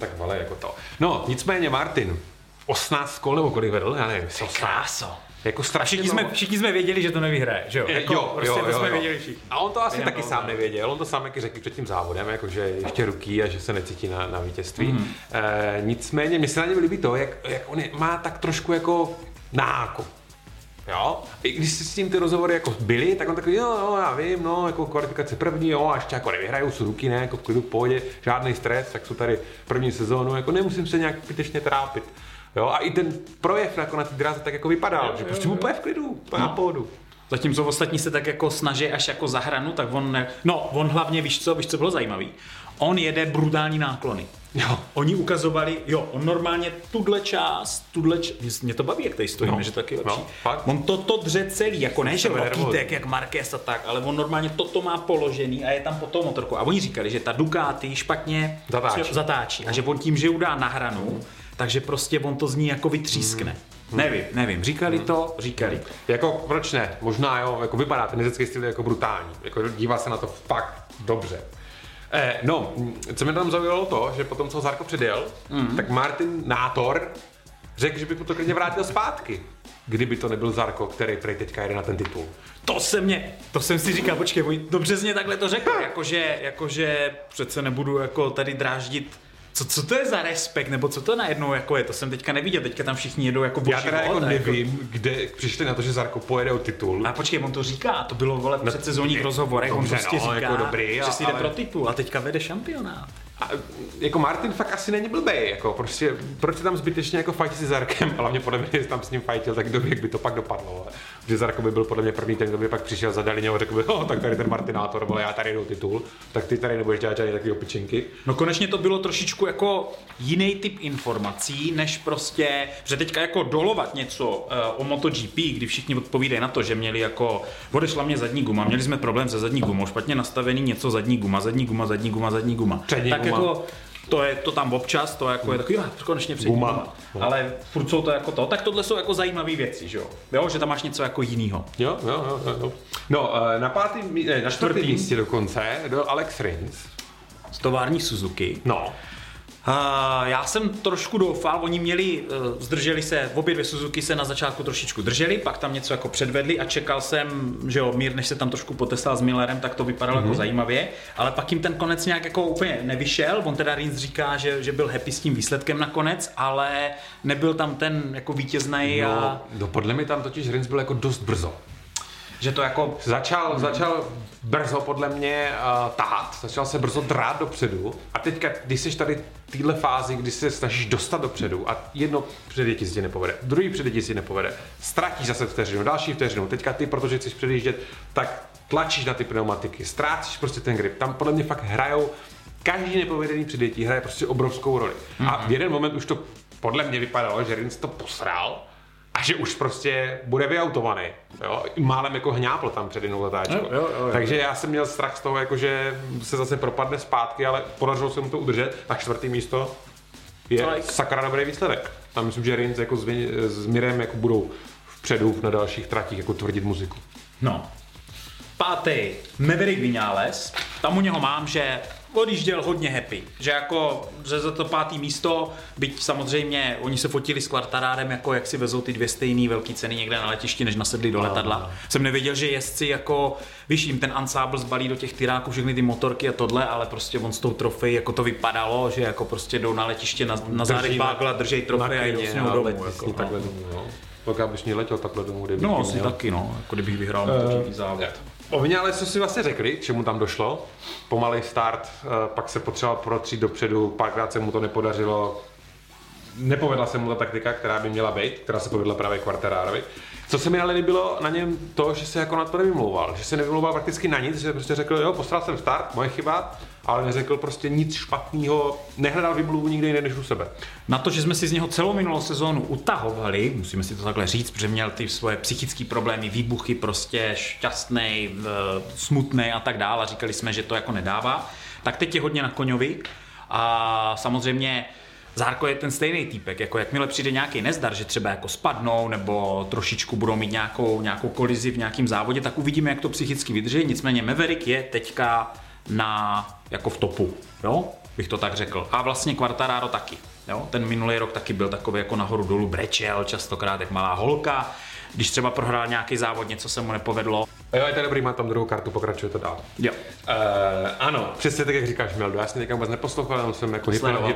[0.01, 0.75] tak vale jako to.
[1.01, 2.19] No, nicméně Martin,
[2.67, 4.29] 18 kol nebo kolik vedl, já nevím.
[4.59, 5.17] Kráso.
[5.45, 7.89] Jako strašně všichni, jsme, všichni jsme věděli, že to nevyhraje, že jo?
[7.89, 8.93] Jako, jo, prostě jo, to jo, jsme jo.
[8.93, 9.43] věděli všichni.
[9.51, 12.29] A on to asi taky sám nevěděl, on to sám jaký řekl před tím závodem,
[12.29, 14.93] jako že ještě ruky a že se necítí na, na vítězství.
[14.93, 15.15] Mm.
[15.33, 18.73] E, nicméně, mi se na něm líbí to, jak, jak on je, má tak trošku
[18.73, 19.17] jako
[19.53, 20.07] nákup
[20.89, 21.23] Jo?
[21.43, 24.15] I když si s tím ty rozhovory jako byly, tak on takový, jo, jo, já
[24.15, 27.61] vím, no, jako kvalifikace první, jo, a ještě jako nevyhrajou ruky, ne, jako v klidu,
[27.61, 32.05] pohodě, žádný stres, tak jsou tady první sezónu, jako nemusím se nějak zbytečně trápit.
[32.57, 35.49] Jo, a i ten projev jako na té dráze tak jako vypadal, jo, že prostě
[35.49, 36.49] jo, úplně v klidu, úplně no.
[36.49, 36.89] na pohodu.
[37.31, 40.27] Zatímco ostatní se tak jako snaží až jako za hranu, tak on, ne...
[40.45, 42.29] no, on hlavně, víš co, víš co bylo zajímavý?
[42.79, 44.27] On jede brutální náklony.
[44.55, 44.79] Jo.
[44.95, 49.57] Oni ukazovali, jo, on normálně tuhle část, tuhle část, mě to baví, jak tady stojíme,
[49.57, 49.63] No.
[49.63, 50.21] že to taky No, lepší.
[50.43, 50.63] fakt.
[50.69, 54.17] on to, to dře celý, jako ne, že rokýtek, jak Marquez a tak, ale on
[54.17, 56.59] normálně toto má položený a je tam po tom motorku.
[56.59, 59.15] A oni říkali, že ta Ducati špatně Zatáčí.
[59.15, 61.21] zatáčí a že on tím, že udá na hranu,
[61.57, 63.57] takže prostě on to z ní jako vytřískne.
[63.93, 65.81] Nevím, nevím, říkali to, říkali.
[66.09, 66.97] Jako, proč ne?
[67.01, 69.33] Možná jo, jako vypadá ten jezecký styl jako brutální.
[69.43, 71.41] Jako dívá se na to fakt dobře.
[72.13, 72.73] Eh, no,
[73.15, 75.77] co mě tam zaujalo to, že potom, co Zarko předjel, mm.
[75.77, 77.13] tak Martin Nátor
[77.77, 79.43] řekl, že by mu to klidně vrátil zpátky.
[79.87, 82.25] Kdyby to nebyl Zarko, který prej teďka jede na ten titul.
[82.65, 85.71] To se mě, to jsem si říkal, počkej, oni dobře jsi mě takhle to řekl,
[85.81, 89.19] jakože, jakože přece nebudu jako tady dráždit
[89.61, 92.33] co, co to je za respekt, nebo co to najednou jako je, to jsem teďka
[92.33, 95.93] neviděl, teďka tam všichni jedou jako Já teda jako nevím, kde přišli na to, že
[95.93, 97.07] Zarko pojede o titul.
[97.07, 100.35] A počkej, on to říká, to bylo vole v předsezónních rozhovorech, on prostě no, říká,
[100.35, 103.09] jako dobrý, že si ale- jde pro titul a teďka vede šampionát.
[103.41, 103.49] A,
[104.01, 107.67] jako Martin fakt asi není blbej, jako prostě, proč je tam zbytečně jako fajtit si
[107.67, 110.19] Zarkem, hlavně podle mě, jestli tam s ním fajtil, tak kdo ví, jak by to
[110.19, 110.93] pak dopadlo, ale.
[111.29, 113.59] že Zarko by byl podle mě první ten, kdo by pak přišel za Dalině a
[113.59, 116.77] řekl by, oh, tak tady ten Martinátor, vole, já tady jdu titul, tak ty tady
[116.77, 118.05] nebudeš dělat žádný takový opičinky.
[118.27, 123.95] No konečně to bylo trošičku jako jiný typ informací, než prostě, že teďka jako dolovat
[123.95, 124.45] něco uh,
[124.77, 127.43] o MotoGP, kdy všichni odpovídají na to, že měli jako,
[127.73, 131.41] odešla mě zadní guma, měli jsme problém se zadní gumou, špatně nastavený něco zadní guma,
[131.41, 132.83] zadní guma, zadní guma, zadní guma.
[132.87, 133.30] Přední tak guma.
[133.31, 133.65] Jako,
[134.09, 136.73] to je to tam občas, to jako je takový, jo, konečně Guma.
[137.13, 137.27] guma.
[137.27, 140.05] Ale furt jsou to jako to, tak tohle jsou jako zajímavé věci, že jo?
[140.33, 140.49] jo?
[140.49, 141.65] Že tam máš něco jako jinýho.
[141.79, 142.73] Jo, jo, jo, jo.
[143.11, 143.73] No, eh, na
[144.11, 144.93] mí- ne, na čtvrtém Čtvrtý.
[144.93, 146.77] místě dokonce byl Alex Rins.
[147.53, 148.61] Z tovární Suzuki.
[148.65, 148.93] No,
[150.25, 154.63] já jsem trošku doufal, oni měli, uh, zdrželi se, obě dvě Suzuki se na začátku
[154.63, 158.35] trošičku drželi, pak tam něco jako předvedli a čekal jsem, že jo, Mír, než se
[158.35, 160.25] tam trošku potestal s Millerem, tak to vypadalo mm-hmm.
[160.25, 164.37] jako zajímavě, ale pak jim ten konec nějak jako úplně nevyšel, on teda Rins říká,
[164.37, 166.91] že, že byl happy s tím výsledkem nakonec, ale
[167.25, 170.95] nebyl tam ten jako vítězný no, a no, podle mě tam totiž Rins byl jako
[170.95, 171.55] dost brzo.
[172.41, 174.05] Že to jako Začal, začal
[174.43, 177.95] brzo podle mě uh, tahat, začal se brzo drát dopředu.
[178.15, 182.25] A teďka, když jsi tady v téhle fázi, kdy se snažíš dostat dopředu a jedno
[182.49, 186.87] předjetí si ti nepovede, druhý předjetí si nepovede, ztratíš zase vteřinu, další vteřinu, teďka ty,
[186.87, 187.81] protože chceš předjíždět,
[188.13, 190.99] tak tlačíš na ty pneumatiky, ztrácíš prostě ten grip.
[190.99, 192.11] Tam podle mě fakt hrajou,
[192.63, 194.93] každý nepovedený předjetí hraje prostě obrovskou roli.
[195.27, 196.19] A v jeden moment už to
[196.61, 198.63] podle mě vypadalo, že Rins to posral,
[199.15, 201.03] a že už prostě bude vyautovaný.
[201.45, 201.65] Jo?
[201.79, 203.55] Málem jako hňápl tam před jinou letáčkou.
[203.55, 204.13] Jo, jo, jo, jo.
[204.13, 208.11] Takže já jsem měl strach z toho, jako že se zase propadne zpátky, ale podařilo
[208.11, 208.77] se mu to udržet.
[208.89, 209.77] A čtvrtý místo
[210.51, 210.93] je Like.
[210.93, 211.91] sakra dobrý výsledek.
[212.15, 213.05] Tam myslím, že Rins jako s,
[213.47, 214.51] s Mirem jako budou
[214.87, 216.97] vpředu na dalších tratích jako tvrdit muziku.
[217.43, 217.67] No.
[218.57, 220.53] Pátý, Maverick Vinales.
[220.83, 221.81] Tam u něho mám, že
[222.15, 223.23] odjížděl hodně happy.
[223.41, 228.35] Že jako, že za to pátý místo, byť samozřejmě oni se fotili s Quartarárem, jako
[228.35, 231.71] jak si vezou ty dvě stejné velké ceny někde na letišti, než nasedli do letadla.
[231.89, 233.37] Jsem nevěděl, že jezdci jako,
[233.69, 237.19] víš, jim ten ansábl zbalí do těch tyráků všechny ty motorky a tohle, ale prostě
[237.19, 240.65] on s tou trofej, jako to vypadalo, že jako prostě jdou na letiště na, na
[240.65, 242.85] zádech bágla, držej trofej a jdou s ním a domů.
[242.85, 243.13] Jako, no.
[243.13, 243.63] takhle domů.
[243.75, 243.85] No.
[244.25, 246.05] Tak já bych letěl takhle domů, kdyby no, asi měl.
[246.05, 248.05] taky, no, jako kdybych vyhrál MotoGP závod.
[248.51, 250.67] O mě ale co si vlastně řekli, čemu tam došlo?
[251.09, 255.43] Pomalej start, eh, pak se potřeboval protřít dopředu, párkrát se mu to nepodařilo.
[256.37, 259.83] Nepovedla se mu ta taktika, která by měla být, která se povedla právě Quartararovi.
[260.29, 263.25] Co se mi ale líbilo na něm to, že se jako na to nevymlouval, že
[263.25, 266.59] se nevymlouval prakticky na nic, že prostě řekl, jo, postral jsem start, moje chyba,
[266.91, 270.49] ale neřekl prostě nic špatného, nehledal vymluvu nikde jinde než u sebe.
[270.89, 274.27] Na to, že jsme si z něho celou minulou sezónu utahovali, musíme si to takhle
[274.27, 278.31] říct, protože měl ty svoje psychické problémy, výbuchy, prostě šťastný,
[278.97, 280.07] smutný a tak dále.
[280.07, 281.51] Říkali jsme, že to jako nedává.
[281.83, 282.99] Tak teď je hodně na koňovi
[283.51, 284.85] a samozřejmě
[285.35, 289.67] Zárko je ten stejný týpek, jako jakmile přijde nějaký nezdar, že třeba jako spadnou nebo
[289.71, 293.85] trošičku budou mít nějakou, nějakou kolizi v nějakém závodě, tak uvidíme, jak to psychicky vydrží.
[293.85, 295.53] Nicméně Maverick je teďka
[295.89, 297.85] na, jako v topu, jo?
[298.17, 298.89] bych to tak řekl.
[298.93, 300.19] A vlastně Quartararo taky.
[300.49, 300.69] Jo?
[300.71, 304.71] Ten minulý rok taky byl takový jako nahoru dolů, brečel častokrát jak malá holka.
[305.15, 307.45] Když třeba prohrál nějaký závod, něco se mu nepovedlo.
[307.73, 309.59] A jo, je to dobrý, má tam druhou kartu, pokračuje to dál.
[309.79, 309.93] Jo.
[309.93, 310.35] Uh,
[310.99, 312.39] ano, přesně tak, jak říkáš, Mildo.
[312.39, 313.91] Já jsem teďka vůbec neposlouchal, jenom jsem jako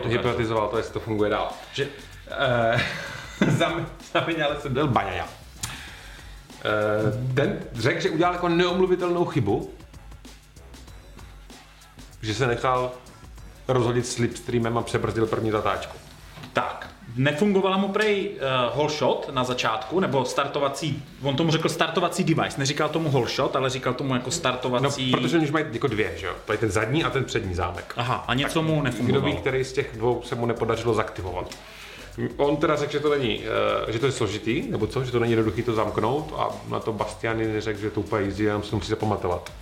[0.04, 1.48] hypnotizoval to, jestli to funguje dál.
[1.72, 1.88] Že,
[3.44, 3.72] Uh, za,
[4.12, 5.24] za mě ale jsem byl Baňaja.
[5.24, 9.70] Uh, ten řekl, že udělal jako neomluvitelnou chybu,
[12.24, 12.90] že se nechal
[13.68, 15.96] rozhodit slipstreamem a přebrzdil první zatáčku.
[16.52, 22.24] tak, nefungovala mu prej uh, whole shot na začátku, nebo startovací, on tomu řekl startovací
[22.24, 25.10] device, neříkal tomu whole shot, ale říkal tomu jako No, startovací...
[25.10, 26.32] protože oni už mají jako dvě, že jo?
[26.48, 27.92] Mají ten zadní a ten přední zámek.
[27.96, 29.26] Aha, a něco mu Kdo nefungovalo.
[29.26, 31.54] ví, který z těch dvou se mu nepodařilo zaktivovat.
[32.36, 33.42] On teda řekl, že to není,
[33.88, 36.80] eh, že to je složitý, nebo co, že to není jednoduchý to zamknout a na
[36.80, 39.52] to Bastiany neřekl, že to úplně easy, jenom si to musí zapamatovat.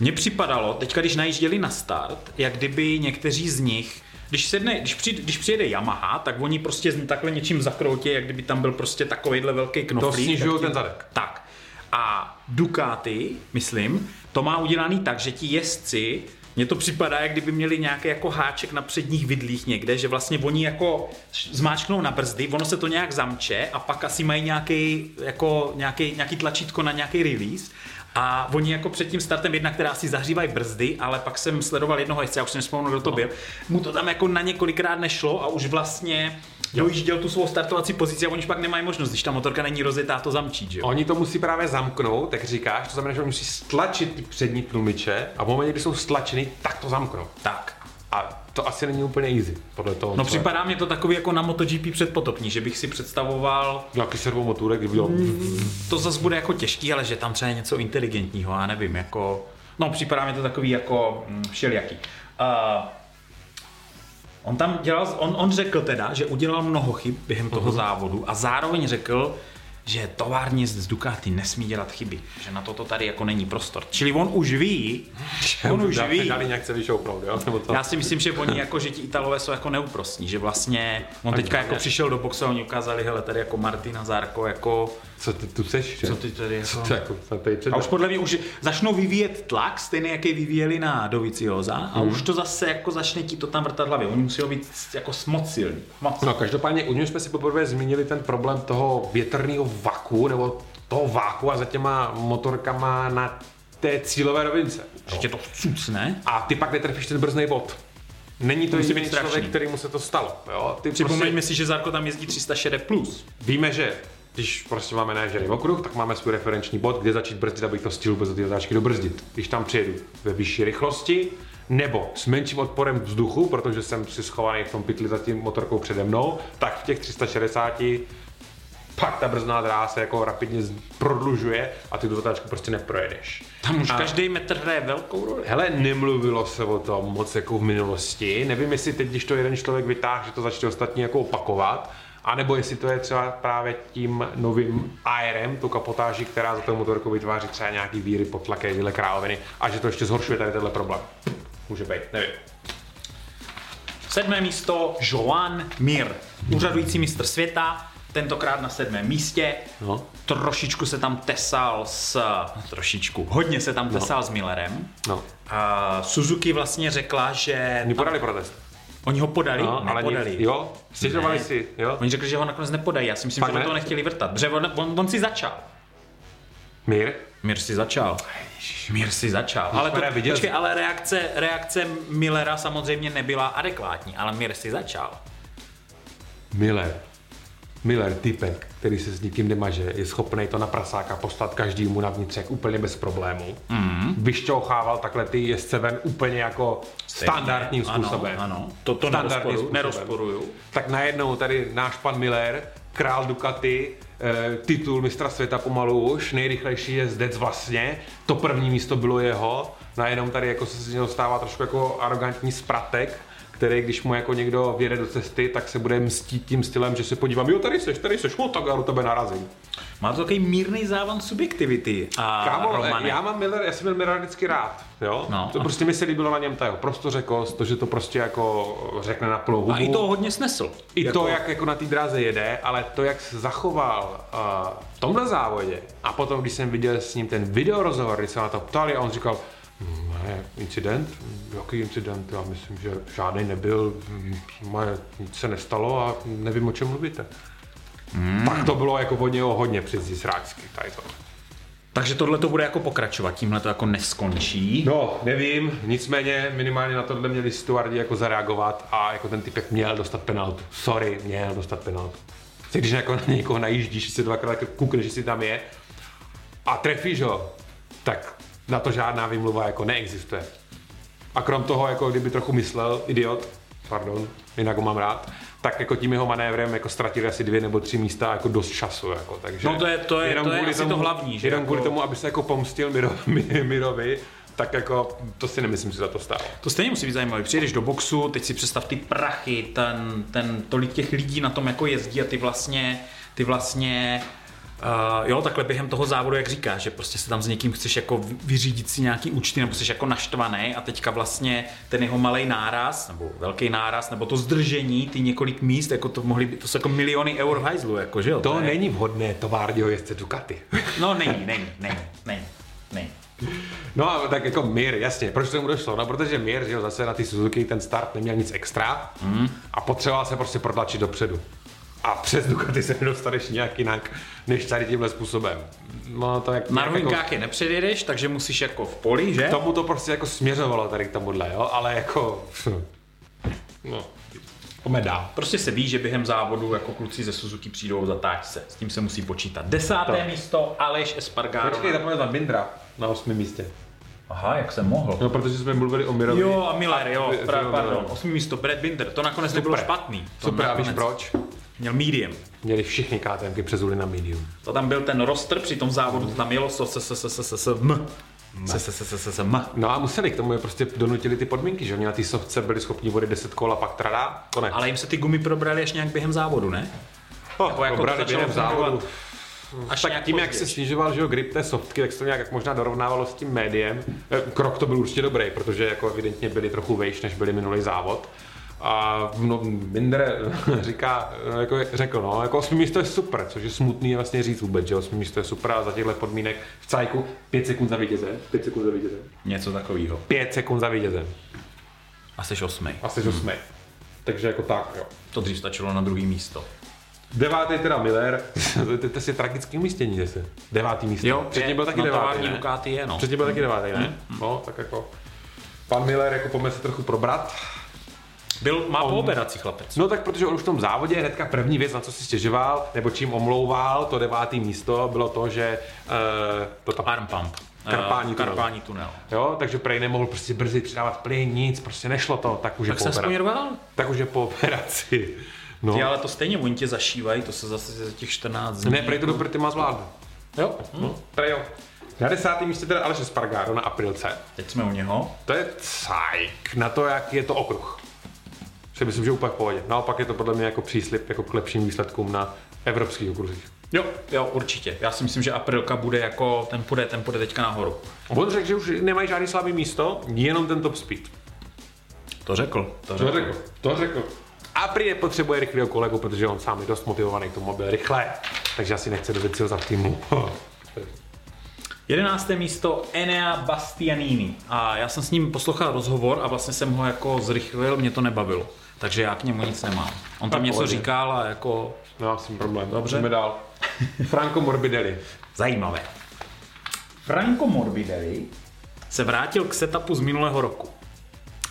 [0.00, 4.94] Mně připadalo, teďka když najížděli na start, jak kdyby někteří z nich, když, sedne, když,
[4.94, 9.04] přijde, když přijede Yamaha, tak oni prostě takhle něčím zakroutí, jak kdyby tam byl prostě
[9.04, 10.38] takovýhle velký knoflík.
[10.40, 11.06] tak tím- ten zadek.
[11.12, 11.48] Tak.
[11.92, 16.22] A Ducati, myslím, to má udělaný tak, že ti jezdci,
[16.56, 20.38] mně to připadá, jak kdyby měli nějaký jako háček na předních vidlích někde, že vlastně
[20.38, 21.10] oni jako
[21.52, 26.12] zmáčknou na brzdy, ono se to nějak zamče a pak asi mají nějaký, jako, nějaký,
[26.16, 27.70] nějaký tlačítko na nějaký release
[28.14, 31.98] a oni jako před tím startem jedna, která si zahřívají brzdy, ale pak jsem sledoval
[31.98, 33.28] jednoho jezdce, já už si nespomenu, kdo to byl,
[33.68, 36.40] mu to tam jako na několikrát nešlo a už vlastně
[36.74, 39.82] dojížděl tu svou startovací pozici a oni už pak nemají možnost, když ta motorka není
[39.82, 40.86] rozjetá, to zamčít, že jo?
[40.86, 44.62] Oni to musí právě zamknout, jak říkáš, to znamená, že oni musí stlačit ty přední
[44.62, 47.26] tlumiče a v momentě, kdy jsou stlačený, tak to zamknou.
[47.42, 47.79] Tak.
[48.12, 50.16] A to asi není úplně easy, podle toho.
[50.16, 54.78] No připadá mě to takový jako na MotoGP předpotopní, že bych si představoval, Nějaký servomotůrek,
[54.78, 55.10] kdyby dělal...
[55.90, 59.46] to zase bude jako těžký, ale že tam třeba je něco inteligentního, já nevím, jako,
[59.78, 61.96] no připadá mi to takový jako mm, všelijaký.
[62.40, 62.88] Uh,
[64.42, 68.34] on tam dělal, on, on řekl teda, že udělal mnoho chyb během toho závodu a
[68.34, 69.36] zároveň řekl,
[69.90, 73.84] že tovární z Ducati nesmí dělat chyby, že na toto tady jako není prostor.
[73.90, 75.06] Čili on už ví,
[75.70, 77.40] on už ví, Dali nějak se vyšoupnout, jo?
[77.44, 77.74] Nebo to?
[77.74, 81.34] Já si myslím, že oni jako, že ti Italové jsou jako neúprostní, že vlastně on
[81.34, 85.32] teďka jako přišel do boxe a oni ukázali, hele, tady jako Martina Zárko, jako, Co
[85.32, 85.98] ty tu seš?
[86.00, 86.06] že?
[86.06, 86.66] co ty tady jako...
[86.68, 87.58] Co to jako, tady.
[87.72, 92.08] A už podle mě už začnou vyvíjet tlak, stejný, jaký vyvíjeli na Dovicioza, a Mhm.
[92.08, 94.06] už to zase jako začne ti to tam vrtat hlavě.
[94.08, 95.76] Oni musí být jako moc silný.
[96.00, 96.20] Moc.
[96.22, 101.08] No každopádně u něj jsme si poprvé zmínili ten problém toho větrného vaku, nebo toho
[101.08, 103.38] váku a za těma motorkama na
[103.80, 104.80] té cílové rovince.
[105.12, 106.22] Ještě to vcucne.
[106.26, 107.76] A ty pak netrefíš ten brzný bod.
[108.40, 110.36] Není to jediný člověk, kterýmu se to stalo.
[110.52, 110.78] Jo?
[110.82, 113.24] Ty Připomeňme prostě, si, že Zárko tam jezdí 360 plus.
[113.40, 113.92] víme, že
[114.34, 117.90] když prostě máme naježděný okruh, tak máme svůj referenční bod, kde začít brzdit, abych to
[117.90, 119.24] stihl bez té otáčky dobrzdit.
[119.34, 119.92] Když tam přijedu
[120.24, 121.28] ve vyšší rychlosti,
[121.68, 125.78] nebo s menším odporem vzduchu, protože jsem si schovaný v tom pytli za tím motorkou
[125.78, 127.82] přede mnou, tak v těch 360
[129.00, 130.62] pak ta brzná dráha se jako rapidně
[130.98, 133.44] prodlužuje a ty tu zatáčku prostě neprojedeš.
[133.62, 135.42] Tam už A- každý metr hraje velkou roli.
[135.46, 138.44] Hele, nemluvilo se o tom moc jako v minulosti.
[138.48, 141.90] Nevím, jestli teď, když to jeden člověk vytáhl, že to začne ostatní jako opakovat,
[142.24, 146.76] a nebo jestli to je třeba právě tím novým ARM, tu kapotáží, která za tou
[146.76, 150.70] motorkou vytváří třeba nějaký víry, potlaky, tyhle královiny a že to ještě zhoršuje tady tenhle
[150.70, 151.00] problém.
[151.68, 152.30] Může být, nevím.
[154.08, 156.14] Sedmé místo Joan Mir,
[156.54, 159.54] úřadující mistr světa, tentokrát na sedmém místě.
[159.80, 160.02] No.
[160.26, 162.22] Trošičku se tam tesal s...
[162.70, 163.26] Trošičku.
[163.30, 164.88] Hodně se tam tesal s Millerem.
[165.08, 165.22] No.
[165.50, 167.80] A Suzuki vlastně řekla, že...
[167.84, 168.52] Oni podali protest.
[169.04, 169.62] Oni ho podali?
[169.62, 170.30] No, ale Nepodali.
[170.30, 171.44] nic, jo, stěžovali Ne.
[171.44, 171.96] si, jo.
[172.00, 173.06] Oni řekli, že ho nakonec nepodají.
[173.08, 173.64] Já si myslím, Fakt že ne?
[173.64, 174.30] to nechtěli vrtat.
[174.30, 175.52] Protože on, on, on si začal.
[176.86, 178.16] Mír, Mir si začal.
[178.92, 179.70] Mir si začal.
[179.72, 185.10] Ale, to, viděl počkej, ale reakce, reakce Millera samozřejmě nebyla adekvátní, ale Mir si začal.
[186.54, 187.00] Miller,
[187.84, 192.10] Miller, typek, který se s nikým nemaže, je schopný to na prasáka poslat každému na
[192.10, 193.56] vnitřek úplně bez problémů.
[193.68, 194.14] Mm.
[194.18, 198.34] Vyšťouchával takhle ty jezdce ven úplně jako standardním Ano, způsobem.
[198.38, 199.72] Ano, to, to Standardním způsobem.
[199.74, 200.44] nerozporuju.
[200.70, 202.62] Tak najednou tady náš pan Miller,
[202.92, 203.90] král Ducati,
[204.20, 210.28] eh, titul mistra světa pomalu už, nejrychlejší jezdec vlastně, to první místo bylo jeho, najednou
[210.28, 213.20] tady jako se z něho stává trošku jako arrogantní spratek,
[213.60, 217.04] který, když mu jako někdo vyjede do cesty, tak se bude mstít tím stylem, že
[217.04, 219.48] se podívám, jo, tady seš, tady seš, no, tak já do tebe narazím.
[220.00, 222.08] Má to takový mírný závan subjektivity.
[222.18, 223.08] A Kámo, Romane.
[223.08, 225.26] já mám Miller, já jsem měl Millera vždycky rád, jo?
[225.30, 225.50] No.
[225.52, 228.76] To prostě mi se líbilo na něm ta jeho prostořekost, to, že to prostě jako
[229.02, 229.72] řekne na plnou hubu.
[229.72, 230.70] a i to hodně snesl.
[230.94, 234.38] I to, jak jako na té dráze jede, ale to, jak se zachoval uh,
[234.94, 238.48] v tomhle závodě a potom, když jsem viděl s ním ten videorozhovor, kdy se na
[238.48, 239.38] to ptali a on říkal, "Hm,
[240.30, 241.08] ne, incident?
[241.56, 242.32] Jaký incident?
[242.32, 243.94] Já myslím, že žádný nebyl,
[245.18, 247.26] nic se nestalo a nevím, o čem mluvíte.
[248.12, 248.44] Hmm.
[248.44, 251.02] Tak to bylo jako od něho hodně přeci sráčsky, tady to.
[251.92, 254.84] Takže tohle to bude jako pokračovat, tímhle to jako neskončí.
[254.86, 259.96] No, nevím, nicméně minimálně na tohle měli stewardi jako zareagovat a jako ten typek měl
[259.96, 260.62] dostat penaltu.
[260.70, 262.18] Sorry, měl dostat penaltu.
[262.72, 265.60] Když jako na někoho najíždíš, si dvakrát koukneš, že si tam je
[266.66, 267.52] a trefíš ho,
[268.04, 270.42] tak na to žádná vymluva jako neexistuje.
[271.34, 273.48] A krom toho, jako kdyby trochu myslel, idiot,
[273.88, 275.30] pardon, jinak ho mám rád,
[275.60, 279.10] tak jako tím jeho manévrem jako ztratili asi dvě nebo tři místa jako dost času.
[279.10, 281.46] Jako, takže No to je- to je- jenom to je kvůli asi to hlavní, že
[281.48, 284.18] Jenom jako- kvůli tomu, aby se jako pomstil Miro, Mi- Mirovi,
[284.56, 286.40] tak jako to si nemyslím, že za to stálo.
[286.60, 287.42] To stejně musí být zajímavé.
[287.42, 291.66] Přijedeš do boxu, teď si představ ty prachy, ten, ten tolik těch lidí na tom
[291.66, 293.00] jako jezdí a ty vlastně,
[293.34, 294.22] ty vlastně
[294.82, 297.96] Uh, jo, takhle během toho závodu, jak říkáš, že prostě se tam s někým chceš
[297.96, 302.18] jako vy- vyřídit si nějaký účty, nebo jsi jako naštvaný a teďka vlastně ten jeho
[302.18, 306.60] malý náraz, nebo velký náraz, nebo to zdržení, ty několik míst, jako to mohly být,
[306.60, 308.40] to jsou jako miliony eur v hajzlu, jako, že jo?
[308.40, 310.58] To je- není vhodné továrního jezdce Ducati.
[311.00, 312.42] No není, není, není, není,
[312.92, 313.08] není.
[313.96, 315.96] No a tak jako Mir, jasně, proč k tomu došlo?
[315.96, 319.48] No protože Mir, že jo, zase na ty Suzuki ten start neměl nic extra Mhm.
[319.74, 321.40] a potřeboval se prostě protlačit dopředu.
[322.04, 324.10] A přes Ducati se nedostaneš nějak jinak,
[324.46, 325.58] než tady tímhle způsobem.
[326.08, 329.42] No to jak, Na rovinkách je nepředjedeš, takže musíš jako v poli, že?
[329.42, 332.44] jako, tomu to prostě jako směřovalo tady k tomuhle, jo, ale jako,
[333.84, 334.04] no,
[335.00, 335.30] dál.
[335.34, 338.64] Prostě se ví, že během závodu jako kluci ze Suzuki přijdou zatáč se.
[338.68, 339.66] S tím se musí počítat.
[339.66, 340.30] Desáté To.
[340.30, 341.70] místo Aleš Espargaro.
[341.70, 343.66] Počkej, zapomněl tam Bindra na osmém místě.
[344.30, 345.18] Aha, jak jsem mohl.
[345.20, 346.40] No, protože jsme mluvili o Mirovi.
[346.40, 348.06] Jo, a Miller, jo, pra, pardon.
[348.08, 350.24] Osmý místo, Brad Binder, to nakonec nebylo špatný.
[350.40, 351.32] To Super, a víš proč?
[351.80, 352.32] Měl medium.
[352.64, 354.46] Měli všichni KTMky přezuli na medium.
[354.64, 356.70] To tam byl ten roster, při tom závodu to tam jelo
[359.38, 359.64] m.
[359.76, 362.62] No a museli k tomu je prostě donutili ty podmínky, že oni na té softce
[362.62, 364.72] byli schopni vodit 10 kol a pak trada, konec.
[364.74, 366.90] Ale jim se ty gumy probrali až nějak během závodu, ne?
[367.58, 369.00] oh, jako to dobrali začalo během závodu.
[369.88, 372.52] Až Tak tím, jak se snižoval že jo, grip té softky, tak se to nějak
[372.52, 374.04] možná dorovnávalo s tím médiem.
[374.30, 377.80] Eh, Krok to byl určitě dobrý, protože jako evidentně byli trochu vejš, než byli minulý
[377.80, 378.28] závod.
[378.80, 383.70] A no, Binder říká, eh, jako řekl, no, jako osmý místo je super, což je
[383.70, 387.24] smutný vlastně říct vůbec, že osmý místo je super a za těchto podmínek v cajku
[387.50, 390.16] 5 sekund za vítězem, 5 sekund za vítězem, Něco takového.
[390.16, 391.26] 5 sekund za vítězem
[392.38, 392.90] A jsi osmý.
[393.02, 393.52] a jsi osmý.
[394.24, 395.04] Takže jako tak, jo.
[395.30, 396.64] To dřív stačilo na druhý místo.
[397.34, 398.42] Devátý teda Miller,
[399.12, 400.46] to, je tragický umístění zase.
[400.72, 401.26] Devátý místo.
[401.26, 402.48] Jo, Předtím byl taky no, devátý?
[402.48, 403.18] Ducati je, no.
[403.18, 404.16] Předtím byl taky devátý, ne?
[404.40, 405.08] No, tak jako...
[405.88, 407.54] Pan Miller jako pojďme se trochu probrat.
[408.62, 409.96] Byl, má po operaci chlapec.
[409.96, 412.86] No tak protože on už v tom závodě hnedka první věc, na co si stěžoval,
[412.94, 416.12] nebo čím omlouval to devátý místo, bylo to, že uh,
[416.84, 417.56] to tam, Arm pump.
[417.90, 418.46] Karpání Eh, tunel.
[418.54, 419.10] Karpání tunel.
[419.32, 422.92] jo, takže prej nemohl prostě brzy přidávat plyn, nic, prostě nešlo to, tak už je
[422.94, 423.68] Tak po se aspoň operaci.
[423.94, 425.34] Tak už je po operaci.
[425.82, 425.94] No.
[425.94, 428.90] Ty, ale to stejně oni tě zašívají, to se zase za těch 14 dní.
[428.92, 430.08] Ne, prej to do ty má zvládnout.
[430.58, 431.58] Jo, No, prej jo.
[432.20, 434.28] Na desátém místě teda Aleš Spargaro na Aprilce.
[434.56, 435.30] teď jsme u něho.
[435.44, 438.00] To je cajk na to, jak je to okruh.
[439.00, 439.82] Si myslím, že úplně v pohodě.
[439.88, 443.64] Naopak je to podle mě jako příslip jako k lepším výsledkům na evropských okruzích.
[443.92, 444.96] Jo, jo, určitě.
[445.00, 447.96] Já si myslím, že Aprilka bude jako, ten půjde, ten půjde teďka nahoru.
[448.28, 451.20] On řekl, že už nemají žádný slabý místo, jenom ten top speed.
[452.44, 452.96] To řekl.
[453.06, 454.22] To To řekl, to řekl.
[454.74, 457.90] A prý nepotřebuje rychlého kolegu, protože on sám je dost motivovaný k tomu, aby byl
[457.90, 458.26] rychle.
[458.76, 460.20] Takže asi nechce do věci za týmu.
[462.08, 464.54] Jedenácté místo Enea Bastianini.
[464.68, 468.20] A já jsem s ním poslouchal rozhovor a vlastně jsem ho jako zrychlil, mě to
[468.20, 468.66] nebavilo.
[469.00, 470.10] Takže já k němu nic nemám.
[470.38, 470.90] On tam Tak něco pohodě.
[470.96, 472.90] říkal a jako No, jsem problém.
[472.90, 473.16] Dobře.
[473.16, 473.56] Jdeme dál.
[474.26, 475.18] Franco Morbidelli.
[475.56, 476.00] zajímavé.
[477.24, 478.46] Franco Morbidelli
[479.10, 480.88] se vrátil k setupu z minulého roku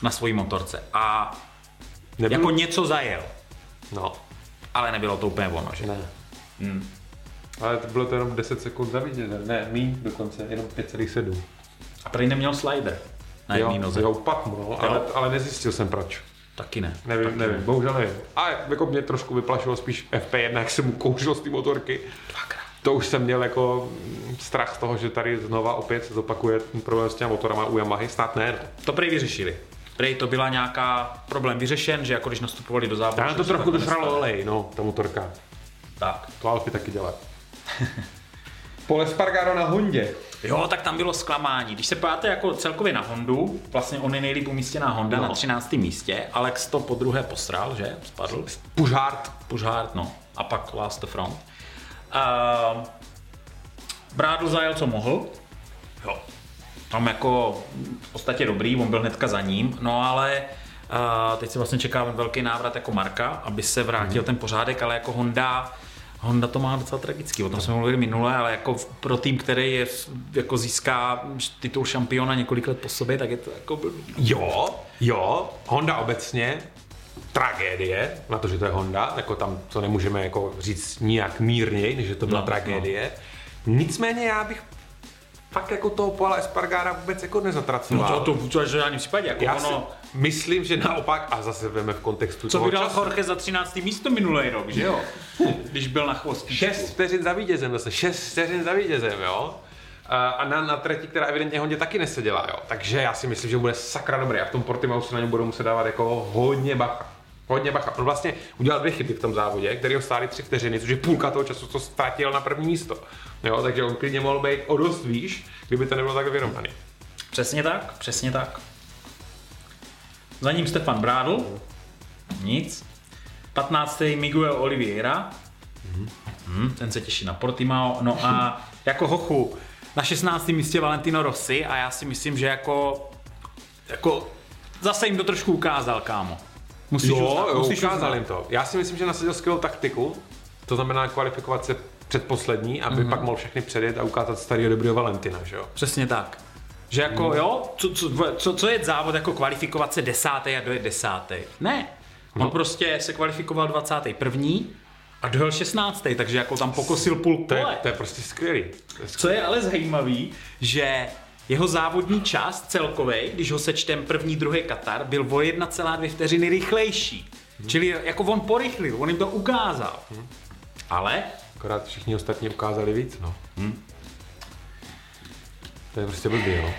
[0.02, 1.38] na svojí motorce a
[2.20, 2.38] Nebyl...
[2.39, 3.22] jako něco zajel,
[3.92, 4.13] No,
[4.74, 5.86] ale nebylo to úplně ono, že?
[5.86, 5.98] ne.
[6.60, 6.89] Hmm.
[7.62, 9.48] Ale to bylo to jenom 10 sekund za vítězem.
[9.48, 11.42] Ne, míň dokonce, jenom 5,7.
[12.06, 13.00] A prý neměl slider
[13.50, 14.02] na jedné Jo, noze.
[14.02, 16.22] jo, pak mu, no, ale, ale nezjistil jsem proč.
[16.60, 16.93] Taky ne.
[17.06, 18.15] Nevím, Taky nevím, bohužel nevím.
[18.36, 22.00] A jako mě trošku vyplašilo spíš FP1, jak jsem mu kouřil z té motorky.
[22.30, 22.60] Dvakrát.
[22.82, 23.89] To už jsem měl jako
[24.39, 27.78] strach z toho, že tady znova opět se zopakuje ten problém s těma motorama u
[27.78, 28.52] Yamahy, snad ne.
[28.52, 28.67] No.
[28.86, 29.58] To prej vyřešili.
[29.98, 33.22] Prej to byla nějaká problém vyřešen, že jako když nastupovali do závodu.
[33.22, 35.30] Já to trochu došralo olej, no, ta motorka.
[36.00, 36.32] Tak.
[36.41, 37.13] To Alfy taky dělá.
[38.88, 40.13] Pole Spargaro na Hondě.
[40.43, 41.73] Jo, tak tam bylo zklamání.
[41.75, 45.23] Když se podíváte jako celkově na Hondu, vlastně on je nejlíp umístěná Honda No.
[45.23, 45.78] na 13.
[45.78, 47.97] místě, Alex to po druhé posral, že?
[48.04, 48.45] Spadl.
[48.75, 49.32] Pužárt.
[49.47, 50.12] Pužhard, no.
[50.38, 51.34] A pak Last the Front.
[51.34, 52.84] Uh,
[54.15, 55.25] Brádl zajel, co mohl.
[56.06, 56.17] Jo.
[56.91, 57.63] Tam jako
[58.02, 60.41] v podstatě dobrý, on byl hnedka za ním, no ale
[61.32, 64.93] uh, teď se vlastně čeká velký návrat jako Marka, aby se vrátil ten pořádek, ale
[64.93, 65.71] jako Honda,
[66.21, 69.73] Honda to má docela tragický, o tom jsme mluvili minule, ale jako pro tým, který
[69.73, 69.88] je,
[70.34, 71.23] jako získá
[71.60, 74.03] titul šampiona několik let po sobě, tak je to jako blbý.
[74.17, 76.58] Jo, jo, Honda obecně,
[77.34, 81.95] tragédie, na to, že to je Honda, jako tam to nemůžeme jako říct nijak mírněji,
[81.95, 83.12] než že to byla No, tragédie.
[83.65, 84.63] Nicméně já bych
[85.52, 88.20] fakt jako toho Paula Espargára vůbec jako No nezatracoval.
[88.20, 91.42] to, to, to, že v žádném případě, jako Já ono, si myslím, že naopak, a
[91.42, 93.76] zase veme v kontextu co toho vydal času, Jorge za 13.
[93.76, 95.00] místo minulý rok, že jo?
[95.72, 96.54] Když byl na chvostu.
[96.54, 99.56] 6 vteřin za vítězem zase, 6 vteřin za vítězem, jo.
[100.10, 102.56] A na, na trati, která evidentně hodně taky neseděla, jo.
[102.68, 105.30] Takže já si myslím, že bude sakra dobrý a v tom Portimau se na něm
[105.30, 107.06] budou muset dávat jako hodně bacha.
[107.48, 107.98] Hodně bacha.
[107.98, 110.96] On vlastně udělal dvě chyby v tom závodě, který ho stály tři vteřiny, což je
[110.96, 112.98] půlka toho času, co ztratil na první místo.
[113.43, 116.69] Jo, takže on klidně mohl být o dost výš, kdyby to nebylo tak vyrovnaný.
[117.32, 118.60] Přesně tak, přesně tak.
[120.41, 121.45] Za ním Stefan Brádl.
[122.43, 122.86] Nic.
[123.54, 124.02] 15.
[124.15, 125.30] Miguel Oliveira.
[126.45, 127.97] Hmm, ten se těší na Portimao.
[128.02, 129.58] No a jako hochu
[129.95, 130.47] na 16.
[130.47, 133.10] místě Valentino Rossi a já si myslím, že jako,
[133.88, 134.28] jako
[134.82, 136.38] zase jim to trošku ukázal, kámo.
[136.91, 138.15] Musíš jo, uznat, jo, musíš ukázal uznat.
[138.15, 138.47] jim to.
[138.49, 140.15] Já si myslím, že nasadil skvělou taktiku,
[140.65, 141.75] to znamená kvalifikovat se
[142.10, 143.10] předposlední, aby mm-hmm.
[143.10, 145.65] pak mohl všechny předjet a ukázat starého dobrého Valentina, že jo?
[145.74, 146.38] Přesně tak.
[146.89, 150.82] Že jako, jo, co, co, co, co je závod jako kvalifikovat se desátý a dojet
[150.82, 151.36] desátý?
[151.60, 151.88] Ne.
[152.36, 152.50] On No.
[152.52, 154.50] prostě se kvalifikoval 21.
[155.22, 156.08] a dojel 16.
[156.15, 158.63] takže jako tam pokosil půl To je, to je prostě skvělý.
[158.63, 158.67] To
[159.04, 159.12] je skvělý.
[159.17, 161.08] Co je ale zajímavý, že
[161.50, 167.30] jeho závodní čas celkový, když ho sečtem první, druhý Katar, byl o 1,2 vteřiny rychlejší.
[167.67, 170.00] Čili jako on porychlil, on jim to ukázal.
[170.89, 171.24] Ale
[171.60, 173.36] Akorát všichni ostatní ukázali víc, no.
[175.93, 176.74] To je prostě blbý, no.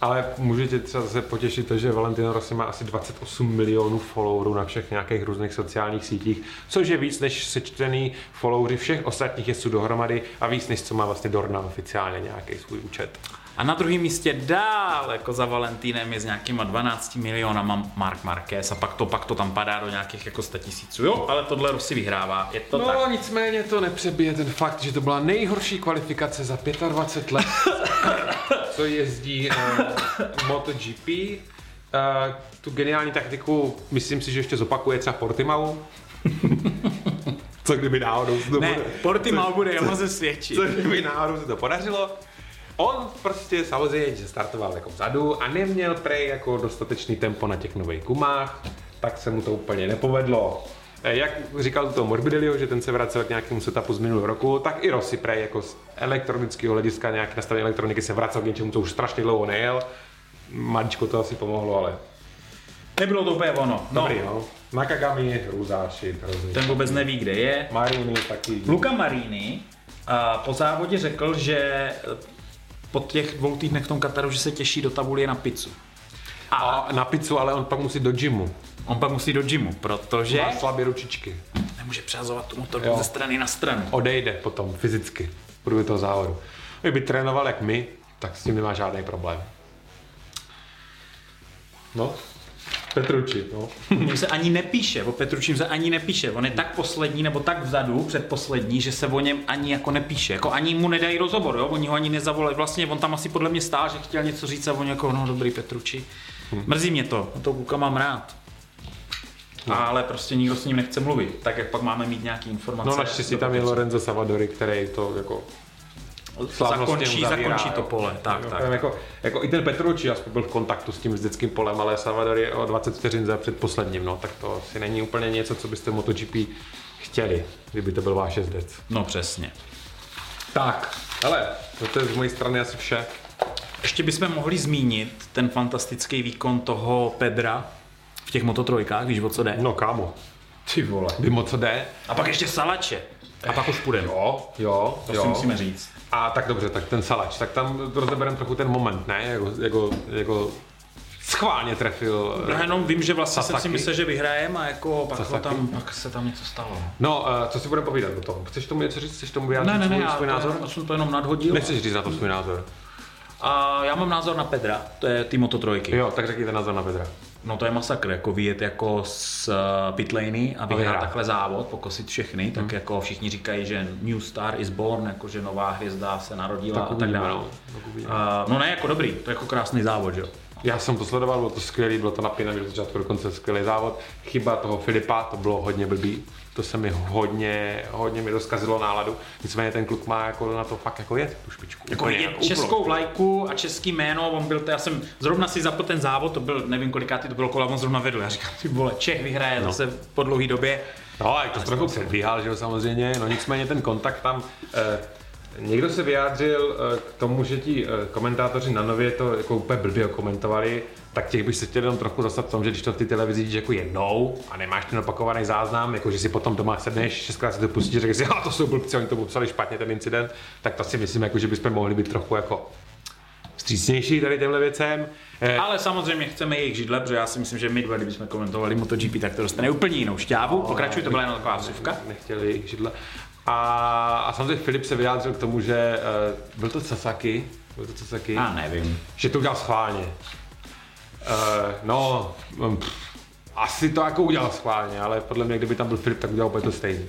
[0.00, 4.64] Ale můžete třeba zase potěšit to, že Valentino Rossi má asi 28 milionů followerů na
[4.64, 10.22] všech nějakých různých sociálních sítích, což je víc než sečtený followery všech ostatních jezdců dohromady
[10.40, 13.18] a víc než co má vlastně Dorna oficiálně nějaký svůj účet.
[13.60, 18.72] A na druhém místě dál jako za Valentínem je s nějakýma 12 milionama Mark Marquez
[18.72, 21.04] a pak to, pak to tam padá do nějakých jako 100 tisíců.
[21.04, 23.10] Jo, ale tohle Rossi vyhrává, je to No, tak.
[23.10, 27.46] nicméně to nepřebije ten fakt, že to byla nejhorší kvalifikace za 25 let,
[28.76, 29.56] co jezdí uh,
[30.48, 31.08] MotoGP.
[31.08, 35.78] Uh, tu geniální taktiku, myslím si, že ještě zopakuje třeba Portimao.
[37.64, 40.54] co kdyby náhodou se to Ne, bude- Portimao bude Yamaze svědčit.
[40.56, 42.10] co kdyby náhodou se to podařilo.
[42.80, 47.76] On prostě samozřejmě, že startoval jako vzadu a neměl prej jako dostatečný tempo na těch
[47.76, 48.62] nových gumách,
[49.00, 50.64] tak se mu to úplně nepovedlo.
[51.02, 54.58] Eh, Jak říkal to Morbidelio, že ten se vracel k nějakému setupu z minulého roku,
[54.58, 58.72] tak i Rossi prej jako z elektronického hlediska nějak nastavení elektroniky se vracel k něčemu,
[58.72, 59.80] co už strašně dlouho nejel.
[60.50, 61.94] Maličko to asi pomohlo, ale
[63.00, 63.86] Nebylo to úplně ono.
[63.92, 64.44] No, dobrý, no.
[64.72, 66.52] Nakagami, Růzáši, hrozný.
[66.52, 67.68] ten vůbec neví, kde je.
[67.72, 68.62] Marini taky.
[68.66, 69.62] Luca Marini
[70.06, 72.39] a po závodě řekl, že eh,
[72.92, 75.70] po těch dvou týdnech v tom Kataru, že se těší do tabulie na pizzu.
[76.50, 78.54] A A na pizzu, ale on pak musí do gymu.
[78.86, 81.36] on pak musí do gymu, protože Má slabé ručičky.
[81.76, 82.96] nemůže přehazovat tu motorku Jo.
[82.98, 83.82] ze strany na stranu.
[83.90, 86.36] odejde potom fyzicky v průběhu toho závodu.
[86.80, 87.86] Kdyby trénoval jak my,
[88.18, 89.42] tak s tím nemá žádný problém.
[91.94, 92.14] No,
[92.94, 93.68] Petruči, no.
[93.90, 96.30] Mně se ani nepíše, o Petručím se ani nepíše.
[96.30, 100.32] On je tak poslední nebo tak vzadu, předposlední, že se o něm ani jako nepíše.
[100.32, 101.66] Jako ani mu nedají rozhovor, jo?
[101.66, 102.56] oni ho ani nezavolají.
[102.56, 105.26] Vlastně on tam asi podle mě stál, že chtěl něco říct a on jako, no
[105.26, 106.04] dobrý Petruči.
[106.66, 108.36] Mrzí mě to, to kluka mám rád.
[109.68, 112.90] Ale prostě nikdo s ním nechce mluvit, tak jak pak máme mít nějaký informace.
[112.90, 115.42] No naštěstí tam je Lorenzo Savadori, který to jako
[116.58, 117.86] zakončí, zakončí to jo.
[117.86, 118.72] pole, tak, Jako- tak.
[118.72, 122.38] Jako, jako, i ten Petruči aspoň byl v kontaktu s tím vždyckým polem, ale Savador
[122.38, 125.90] je o 20 vteřin za předposledním, no, tak to asi není úplně něco, co byste
[125.90, 126.34] MotoGP
[126.98, 128.74] chtěli, kdyby to byl váš jezdec.
[128.90, 129.52] No přesně.
[130.52, 131.46] Tak, hele,
[131.92, 133.06] to je z mojí strany asi vše.
[133.82, 137.66] Ještě bychom mohli zmínit ten fantastický výkon toho Pedra
[138.24, 139.54] v těch mototrojkách, víš o co jde?
[139.58, 140.14] No kámo,
[140.74, 141.08] Ty vole.
[141.18, 141.84] vím o co jde.
[142.08, 143.00] A pak ještě Salače.
[143.48, 144.06] A pak už půjdeme.
[144.08, 145.22] Jo, jo, To jo.
[145.22, 145.88] si musíme říct.
[146.12, 149.24] A tak dobře, tak ten salač, tak tam rozebereme trochu ten moment, ne?
[149.24, 150.50] Jako, jako, jako
[151.22, 152.44] schválně trefil.
[152.48, 153.68] Já jenom vím, že vlastně jsem si Sasaki.
[153.68, 155.42] myslel, že vyhrajeme a jako pak, ho Sasaki.
[155.42, 156.78] tam, pak se tam něco stalo.
[157.00, 158.44] No, uh, co si budeme povídat o tom?
[158.44, 159.16] Chceš tomu něco říct?
[159.16, 160.56] Chceš tomu vyjádřit Ne, ne, ne, svůj, já, svůj názor?
[160.60, 161.54] já jsem to jenom nadhodil.
[161.54, 162.64] Nechceš říct na to svůj názor?
[163.40, 165.96] A já mám názor na Pedra, to je ty mototrojky.
[165.96, 167.06] Jo, tak řekněte názor na Petra.
[167.44, 169.54] No to je masakr, jako vyjet jako z uh,
[169.94, 171.00] pitlane a vyhrát vyhrát.
[171.00, 175.42] takhle závod, pokosit všechny, tak jako všichni říkají, že new star is born, jako že
[175.42, 177.28] nová hvězda se narodila Tak a tak dále.
[177.28, 177.44] no.
[177.74, 177.82] Tak.
[178.46, 180.26] Uh, no ne, jako dobrý, to je jako krásný závod, že jo.
[180.64, 183.64] Já jsem to sledoval, bylo to skvělý, bylo to napínavé od začátku do konce skvělý
[183.64, 183.98] závod.
[184.24, 186.24] Chyba toho Filipa, to bylo hodně blbý.
[186.60, 189.16] To se mi hodně, hodně mi rozkazilo náladu.
[189.42, 191.86] Nicméně ten kluk má jako na to fakt jako jet tu špičku.
[191.90, 192.48] Jako Úplně je úplnou.
[192.48, 196.32] českou vlajku a český jméno, on byl to, já jsem zrovna si zapl ten závod,
[196.32, 199.22] to byl, nevím kolikátý to bylo kola, on zrovna vedl, já říkám, ty vole, Čech
[199.22, 199.66] vyhraje no.
[199.66, 200.80] zase po dlouhé době.
[201.20, 204.42] No, a to trochu předbíhal, že jo, samozřejmě, no nicméně ten kontakt tam,
[204.74, 204.98] eh,
[205.58, 209.80] Někdo se vyjádřil eh, k tomu, že ti eh, komentátoři na nově to jako úplně
[209.80, 210.82] blbě komentovali,
[211.12, 213.04] tak těch bych se chtěl jenom trochu zastat v tom, že když to v té
[213.04, 217.12] televizi vidíš jako jednou a nemáš ten opakovaný záznam, jako že si potom doma sedneš,
[217.12, 219.78] šestkrát si to pustíš a řekneš si, a to jsou blbci, oni to popsali špatně
[219.78, 222.70] ten incident, tak to si myslím, jako, že bychom mohli být trochu jako
[223.56, 225.06] vstřícnější tady těmhle věcem.
[225.40, 228.74] Eh, Ale samozřejmě chceme jejich židle, protože já si myslím, že my dva, kdybychom komentovali
[228.74, 230.62] MotoGP, tak to dostane úplně jinou šťávu.
[230.62, 231.96] Pokračuj, to byla jenom taková suvka.
[232.08, 232.92] Nechtěli jejich židle.
[233.46, 233.54] A,
[234.26, 237.44] a samozřejmě Filip se vyjádřil k tomu, že uh, byl to Sasaki,
[237.76, 238.98] byl to Sasaki, Já nevím.
[239.16, 240.04] že to udělal schválně.
[241.20, 242.92] Uh, no, um, pff,
[243.56, 246.62] asi to jako udělal schválně, ale podle mě, kdyby tam byl Filip, tak udělal úplně
[246.62, 247.04] to stejné.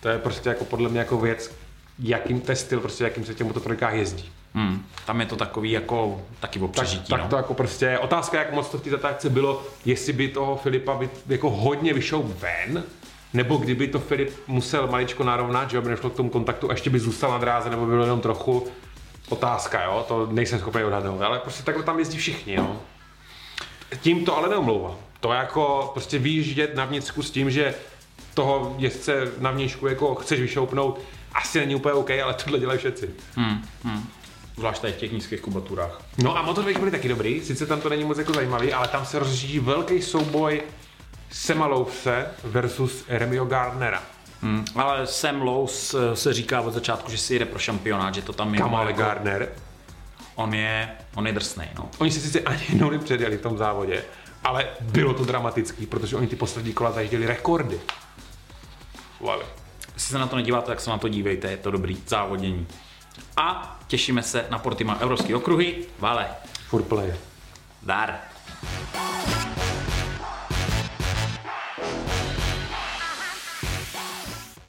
[0.00, 1.50] To je prostě jako podle mě jako věc,
[1.98, 4.32] jakým to je styl, prostě jakým se těm mototrojkách jezdí.
[4.54, 4.86] Hmm.
[5.06, 7.28] Tam je to takový jako taky v Tak, obřežití, tak no.
[7.28, 10.94] to jako prostě, otázka, jak moc to v té zatáčce bylo, jestli by toho Filipa
[10.94, 12.84] by jako hodně vyšel ven,
[13.32, 16.90] nebo kdyby to Filip musel maličko narovnat, že aby nešlo k tomu kontaktu a ještě
[16.90, 18.66] by zůstal na dráze, nebo by bylo jenom trochu
[19.28, 22.76] otázka, jo, to nejsem schopný odhadnout, ale prostě takhle tam jezdí všichni, jo.
[24.00, 24.94] Tím to ale neomlouvám.
[25.20, 27.74] To jako prostě výjíždět na vnitřku s tím, že
[28.34, 31.00] toho jezdce na vnějšku jako chceš vyšoupnout,
[31.34, 33.10] asi není úplně OK, ale tohle dělají všetci.
[33.34, 33.64] Hmm.
[33.84, 34.08] Hmm.
[34.56, 36.02] Zvlášť tady v těch nízkých kubaturách.
[36.22, 39.06] No a Motor byly taky dobrý, sice tam to není moc jako zajímavý, ale tam
[39.06, 40.62] se rozjíždí velký souboj
[41.30, 44.02] Semalouse versus Remio Gardnera.
[44.42, 44.64] Hmm.
[44.74, 48.32] Ale Sam Lowe's eh, se říká od začátku, že si jede pro šampionát, že to
[48.32, 48.60] tam je.
[48.60, 49.48] Kamale jako, Gardner.
[50.34, 51.90] On je, on je drsnej, no.
[51.98, 54.04] Oni se sice ani jednou nepředjeli v tom závodě,
[54.44, 57.80] ale bylo to dramatický, protože oni ty poslední kola zajížděli rekordy.
[59.20, 59.44] Vale.
[59.94, 62.66] Jestli se na to nedíváte, tak se na to dívejte, je to dobrý závodění.
[63.36, 65.84] A těšíme se na Portima Evropské okruhy.
[65.98, 66.26] Vale,
[66.68, 67.14] Furt play.
[67.82, 68.18] dar.